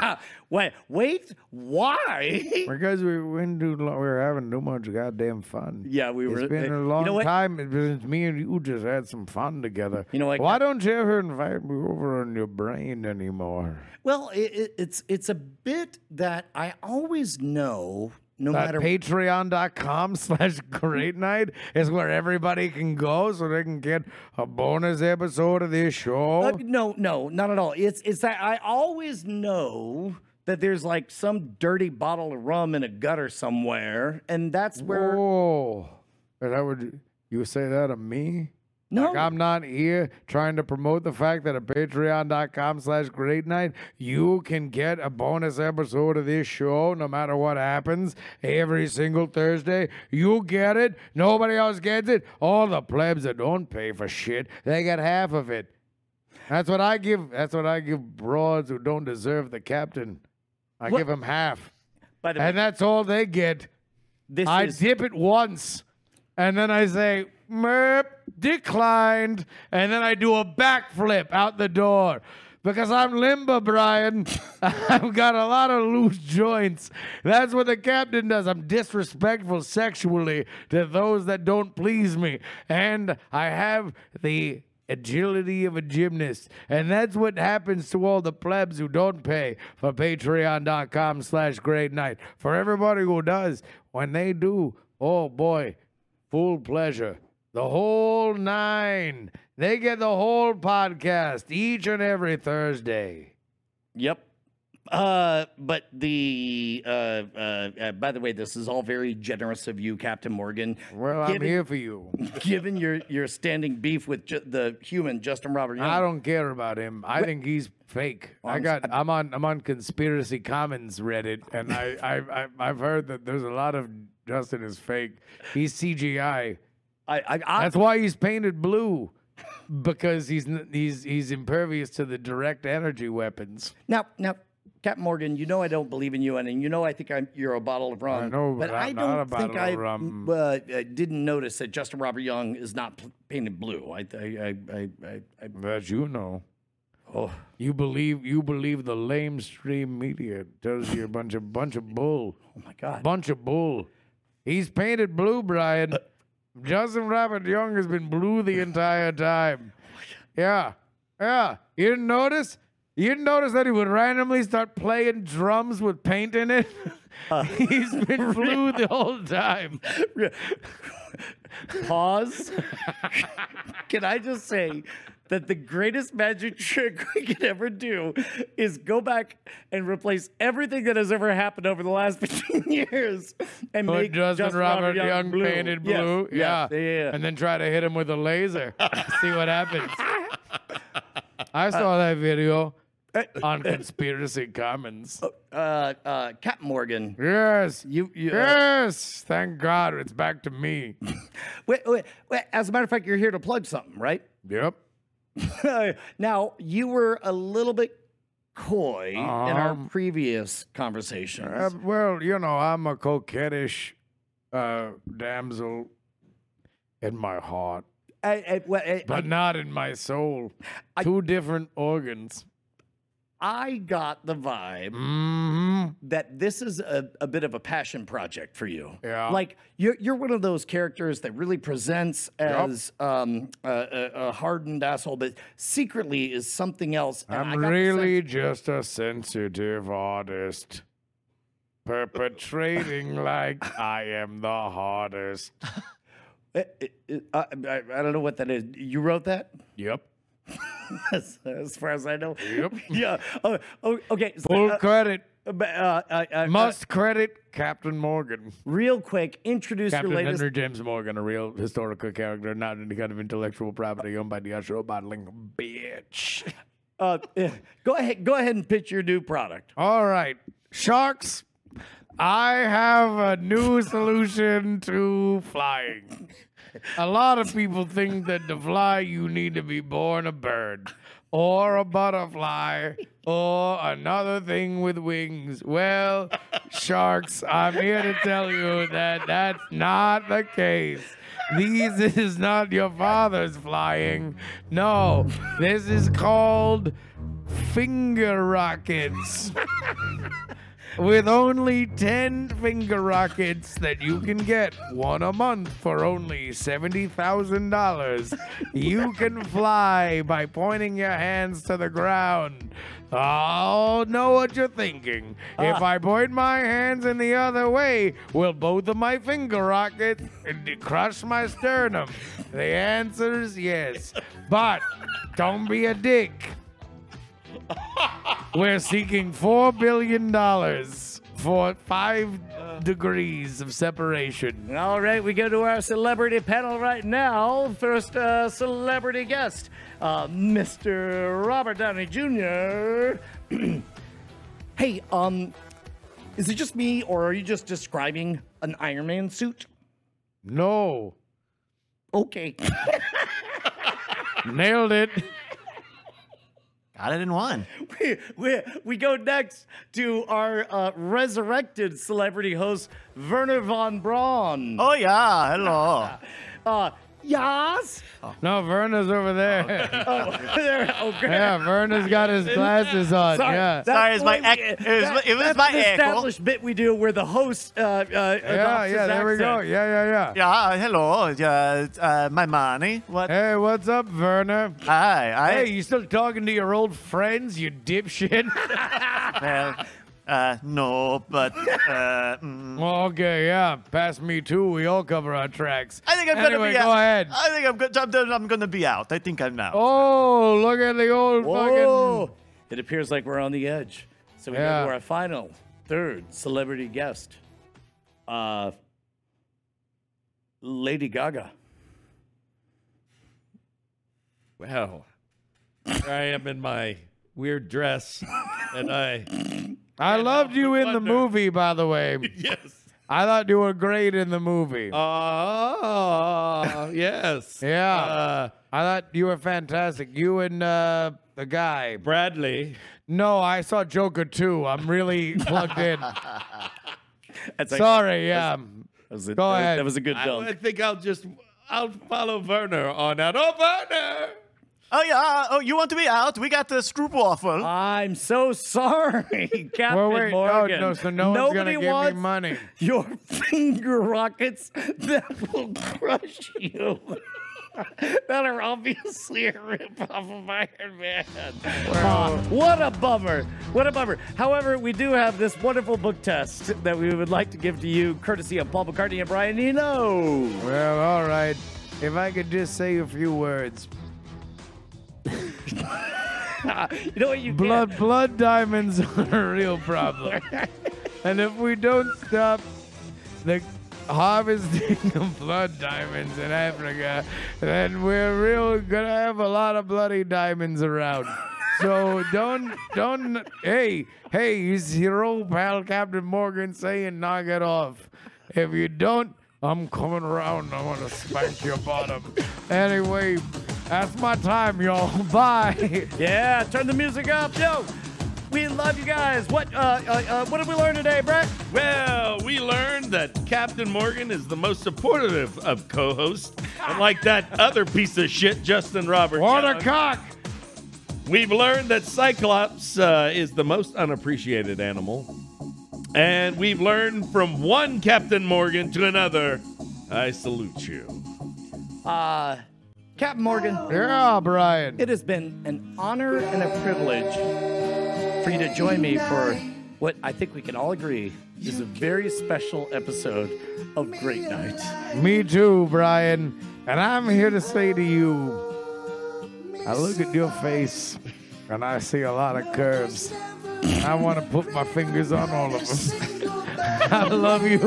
[0.50, 2.42] wait, wait, why?
[2.68, 3.94] because we went too long.
[3.94, 5.84] We were having too much goddamn fun.
[5.88, 7.24] Yeah, we were- It's been uh, a you long know what?
[7.24, 10.04] time since me and you just had some fun together.
[10.12, 13.78] You know what, Why don't you ever invite me over on your brain anymore?
[14.04, 20.16] Well, it, it, it's it's a bit that I always know, no That matter patreon.com
[20.16, 24.02] slash great night is where everybody can go so they can get
[24.36, 26.42] a bonus episode of this show.
[26.42, 27.72] Uh, no, no, not at all.
[27.76, 32.82] It's it's that I always know that there's like some dirty bottle of rum in
[32.82, 35.88] a gutter somewhere, and that's where Whoa.
[36.40, 38.50] and i would you, you say that of me?
[38.90, 43.46] No, Like I'm not here trying to promote the fact that at patreon.com slash great
[43.46, 48.86] night, you can get a bonus episode of this show no matter what happens every
[48.86, 49.88] single Thursday.
[50.10, 50.94] You get it.
[51.14, 52.24] Nobody else gets it.
[52.40, 55.66] All the plebs that don't pay for shit, they get half of it.
[56.48, 57.30] That's what I give.
[57.30, 60.20] That's what I give broads who don't deserve the captain.
[60.80, 61.72] I What- give them half.
[62.22, 63.66] by the way, And that's all they get.
[64.28, 65.82] this I is dip it once,
[66.36, 68.06] and then I say, Merp,
[68.38, 72.22] declined, and then I do a backflip out the door.
[72.66, 74.26] Because I'm limber, Brian.
[74.62, 76.90] I've got a lot of loose joints.
[77.22, 78.48] That's what the captain does.
[78.48, 82.40] I'm disrespectful sexually to those that don't please me.
[82.68, 86.48] And I have the agility of a gymnast.
[86.68, 91.92] And that's what happens to all the plebs who don't pay for patreon.com slash great
[91.92, 92.18] night.
[92.36, 95.76] For everybody who does, when they do, oh boy,
[96.32, 97.18] full pleasure.
[97.56, 99.30] The whole nine.
[99.56, 103.32] They get the whole podcast each and every Thursday.
[103.94, 104.22] Yep.
[104.92, 106.90] Uh, but the uh,
[107.34, 110.76] uh, uh, by the way, this is all very generous of you, Captain Morgan.
[110.92, 112.10] Well, I'm here for you.
[112.40, 116.50] Given your your standing beef with ju- the human Justin Robert Young, I don't care
[116.50, 117.06] about him.
[117.08, 118.36] I think he's fake.
[118.44, 118.84] I I'm got.
[118.92, 119.32] I'm on.
[119.32, 123.74] I'm on Conspiracy Commons Reddit, and I, I, I I've heard that there's a lot
[123.74, 123.88] of
[124.28, 125.12] Justin is fake.
[125.54, 126.58] He's CGI.
[127.08, 129.10] I, I, I That's why he's painted blue,
[129.82, 133.74] because he's he's he's impervious to the direct energy weapons.
[133.88, 134.34] Now, now,
[134.82, 137.28] Captain Morgan, you know I don't believe in you, and, you know I think I'm,
[137.34, 138.24] you're a bottle of rum.
[138.24, 140.28] I know, but but I I'm don't not a think bottle I of rum.
[140.28, 140.58] uh, uh,
[140.94, 143.90] didn't notice that Justin Robert Young is not p- painted blue.
[143.92, 146.42] I, I, I, I, I, That you know.
[147.14, 151.88] oh, You believe you believe the lamestream media tells you a bunch of bunch of
[151.94, 153.02] bull, oh my God.
[153.02, 153.88] bunch of bull.
[154.44, 155.94] He's painted blue, Brian.
[156.62, 159.72] Justin Robert Young has been blue the entire time.
[160.36, 160.72] Yeah,
[161.20, 161.56] yeah.
[161.76, 162.58] You didn't notice?
[162.94, 166.66] You didn't notice that he would randomly start playing drums with paint in it?
[167.30, 169.80] Uh, He's been blue the whole time.
[171.86, 172.52] Pause.
[173.88, 174.82] Can I just say
[175.28, 178.14] that the greatest magic trick we could ever do
[178.56, 179.36] is go back
[179.72, 183.34] and replace everything that has ever happened over the last 15 years
[183.74, 185.44] and Put make Justin, Robert, Young, blue.
[185.44, 186.28] painted blue.
[186.32, 186.76] yes, yeah.
[186.78, 187.10] yeah, yeah.
[187.14, 188.74] And then try to hit him with a laser.
[189.20, 189.90] See what happens.
[191.52, 192.74] I saw that video
[193.42, 195.22] on Conspiracy Commons.
[195.50, 197.16] Uh, uh, Captain Morgan.
[197.18, 197.84] Yes.
[197.88, 199.24] You, you uh, Yes.
[199.26, 200.96] Thank God it's back to me.
[201.66, 204.22] wait, wait, wait, as a matter of fact, you're here to plug something, right?
[204.48, 204.74] Yep.
[206.18, 207.98] now, you were a little bit
[208.54, 211.46] coy in our Um, previous conversations.
[211.48, 213.92] Uh, well, you know, I'm a coquettish
[214.52, 215.88] uh, damsel
[217.02, 217.84] in my heart,
[218.24, 220.52] I- I- well, I- but not in my soul.
[221.02, 222.46] Two different organs.
[223.46, 226.08] I got the vibe Mm-hmm.
[226.08, 228.98] that this is a, a bit of a passion project for you.
[229.04, 229.28] Yeah.
[229.28, 234.82] Like you're you're one of those characters that really presents as um, a, a, hardened
[234.82, 237.24] asshole, but secretly is something else.
[237.28, 240.82] I'm really just a sensitive artist.
[241.84, 245.52] Perpetrating like I am the hardest.
[245.62, 245.82] sense-
[246.56, 246.62] Uh,
[247.34, 248.64] uh, I, I, I don't know what that is.
[248.74, 249.50] You wrote that?
[249.76, 250.02] Yep.
[251.12, 252.36] as, as far as I know.
[252.56, 252.72] Yep.
[252.90, 253.18] yeah.
[253.44, 254.34] Oh, oh, okay.
[254.38, 255.22] Full uh, credit.
[255.46, 258.52] uh, uh, uh, uh, Must credit Captain Morgan.
[258.64, 260.40] real quick, introduce Captain your latest.
[260.40, 264.40] Henry James Morgan, a real historical character, not any kind of intellectual property owned by
[264.40, 266.52] the Usher bottling bitch.
[266.98, 267.18] Uh,
[267.84, 268.24] go ahead.
[268.24, 269.70] Go ahead and pitch your new product.
[269.76, 270.38] All right,
[270.70, 271.44] sharks.
[272.18, 276.30] I have a new solution to flying.
[276.98, 280.92] A lot of people think that to fly you need to be born a bird
[281.30, 282.92] or a butterfly
[283.26, 285.62] or another thing with wings.
[285.64, 286.30] Well,
[286.70, 291.02] sharks, I'm here to tell you that that's not the case.
[291.56, 294.36] These is not your father's flying.
[294.70, 295.26] No,
[295.60, 296.92] this is called
[297.72, 299.52] finger rockets
[300.98, 308.38] with only 10 finger rockets that you can get one a month for only $70,000.
[308.72, 312.74] You can fly by pointing your hands to the ground.
[313.12, 315.36] Oh, know what you're thinking.
[315.58, 315.84] If ah.
[315.84, 320.24] I point my hands in the other way, will both of my finger rockets
[320.80, 322.08] crush my sternum?
[322.52, 324.12] The answer is yes.
[324.50, 324.80] But
[325.36, 326.50] don't be a dick.
[328.54, 332.40] We're seeking four billion dollars for five
[332.82, 334.74] degrees of separation.
[334.76, 337.74] All right, we go to our celebrity panel right now.
[337.78, 339.70] First uh, celebrity guest,
[340.00, 341.44] uh, Mr.
[341.46, 343.18] Robert Downey Jr.
[344.78, 345.52] hey, um,
[346.36, 349.66] is it just me, or are you just describing an Iron Man suit?
[350.44, 351.14] No,
[352.14, 352.54] Okay.
[354.46, 355.10] nailed it.
[356.98, 357.66] Got it in one.
[358.00, 364.78] we, we, we go next to our uh, resurrected celebrity host, Wernher von Braun.
[364.80, 366.10] Oh yeah, hello.
[366.66, 366.90] Uh,
[367.26, 368.02] yes.
[368.42, 369.88] No, Verna's over there.
[370.06, 370.92] Oh, there.
[371.00, 371.30] Oh, great.
[371.30, 373.36] yeah, Verna's got his glasses on.
[373.36, 373.82] Sorry, Yeah.
[373.84, 375.92] that's Sorry, it's my what ec- we- it was- it was that's my an echo.
[376.02, 379.36] established bit we do where the host uh, uh, Yeah, adopts yeah, his there we
[379.36, 379.44] go.
[379.54, 379.68] accent.
[379.68, 380.72] Yeah, yeah, yeah.
[380.74, 381.12] Yeah, hello.
[381.12, 383.02] Uh, uh, my money.
[383.06, 383.30] What?
[383.30, 384.72] Hey, what's up, Verna?
[384.82, 385.32] Hi.
[385.32, 388.46] I, Hey, you still talking to your old friends, you dipshit?
[389.42, 389.74] Well,
[390.26, 392.80] uh, no, but uh, mm,
[393.10, 393.76] okay, yeah.
[393.90, 394.68] Pass me too.
[394.70, 396.02] We all cover our tracks.
[396.06, 396.98] I think I'm anyway, gonna be go out.
[396.98, 397.28] ahead.
[397.30, 399.12] I think I'm, go- I'm, done- I'm gonna be out.
[399.12, 399.74] I think I'm out.
[399.74, 402.26] Oh, look at the old Whoa.
[402.26, 402.36] fucking.
[402.70, 404.08] It appears like we're on the edge.
[404.38, 404.82] So we Yeah.
[404.82, 405.50] go to our final,
[405.86, 407.36] third celebrity guest,
[408.26, 408.72] uh,
[410.60, 411.52] Lady Gaga.
[414.58, 415.04] Well,
[415.84, 416.96] here I am in my
[417.34, 418.24] weird dress,
[418.74, 419.24] and I
[419.98, 422.18] I loved you in the movie, by the way.
[422.36, 422.58] yes.
[423.08, 424.90] I thought you were great in the movie.
[425.80, 427.60] Ah, yes.
[427.62, 427.96] Yeah.
[427.96, 430.08] Uh, I thought you were fantastic.
[430.12, 431.96] You and uh, the guy.
[431.96, 432.76] Bradley.
[433.08, 434.66] No, I saw Joker too.
[434.66, 436.00] I'm really plugged in.
[437.58, 438.56] That's like- Sorry, yeah.
[438.56, 439.78] that was a, Go that- ahead.
[439.78, 440.48] That was a good I, dunk.
[440.48, 441.26] I think I'll just
[441.70, 443.36] I'll follow Wernher on out.
[443.36, 444.30] Oh, Werner!
[444.92, 445.46] Oh yeah.
[445.50, 446.38] Oh, you want to be out?
[446.38, 447.64] We got the screw waffle.
[447.64, 450.80] I'm so sorry, Captain Well, wait, no, Morgan.
[450.80, 452.56] no, so no one's Nobody gonna give me wants money.
[452.78, 457.00] Your finger rockets that will crush you.
[457.98, 461.24] that are obviously a rip off of Iron Man.
[461.64, 463.42] Ah, what a bummer.
[463.72, 464.16] What a bummer.
[464.36, 467.88] However, we do have this wonderful book test that we would like to give to
[467.88, 470.48] you, courtesy of Paul McCartney and Brian Eno.
[470.64, 471.56] Well, all right.
[472.00, 473.88] If I could just say a few words.
[476.64, 477.52] you know what you?
[477.52, 480.40] Blood, blood diamonds are a real problem.
[481.24, 482.60] and if we don't stop
[483.44, 483.62] the
[484.08, 487.24] harvesting of blood diamonds in Africa,
[487.60, 491.26] then we're real gonna have a lot of bloody diamonds around.
[491.80, 498.08] So don't, don't, hey, hey, he's your old pal Captain Morgan saying knock it off.
[498.50, 500.72] If you don't, I'm coming around.
[500.72, 502.22] I want to spank your bottom.
[502.70, 503.36] Anyway,
[503.88, 505.22] that's my time, y'all.
[505.32, 506.06] Bye.
[506.18, 507.84] Yeah, turn the music up, yo.
[508.50, 509.48] We love you guys.
[509.48, 511.48] What uh, uh, uh what did we learn today, Brett?
[511.72, 517.84] Well, we learned that Captain Morgan is the most supportive of co-hosts, unlike that other
[517.84, 519.40] piece of shit, Justin Robert.
[519.40, 520.20] What a cock!
[521.28, 525.26] We've learned that Cyclops uh, is the most unappreciated animal.
[526.14, 529.60] And we've learned from one Captain Morgan to another.
[530.10, 531.06] I salute you.
[532.04, 532.56] Uh,
[533.16, 534.96] Captain Morgan, Yeah, Brian.
[534.98, 537.34] it has been an honor and a privilege
[538.44, 539.54] for you to join me for
[539.98, 541.32] what I think we can all agree
[541.62, 543.50] is a very special episode
[543.96, 544.78] of Great Night.
[545.14, 546.58] Me too, Brian.
[546.86, 548.52] And I'm here to say to you,
[549.86, 551.18] I look at your face
[551.70, 553.32] and I see a lot of curves.
[554.04, 556.50] I want to put my fingers on all of them.
[557.10, 557.80] I love you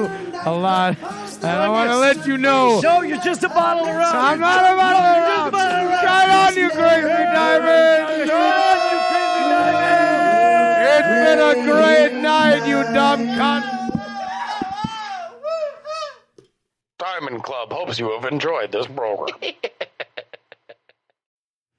[0.44, 0.98] a lot.
[1.42, 4.12] And I want to let you know Joe, you're just a bottle of rum.
[4.14, 6.04] I'm not about to rock.
[6.04, 8.30] Shine on, you crazy diamond.
[10.92, 13.64] It's been a great night, you dumb cunt.
[16.98, 19.38] Diamond Club hopes you have enjoyed this program.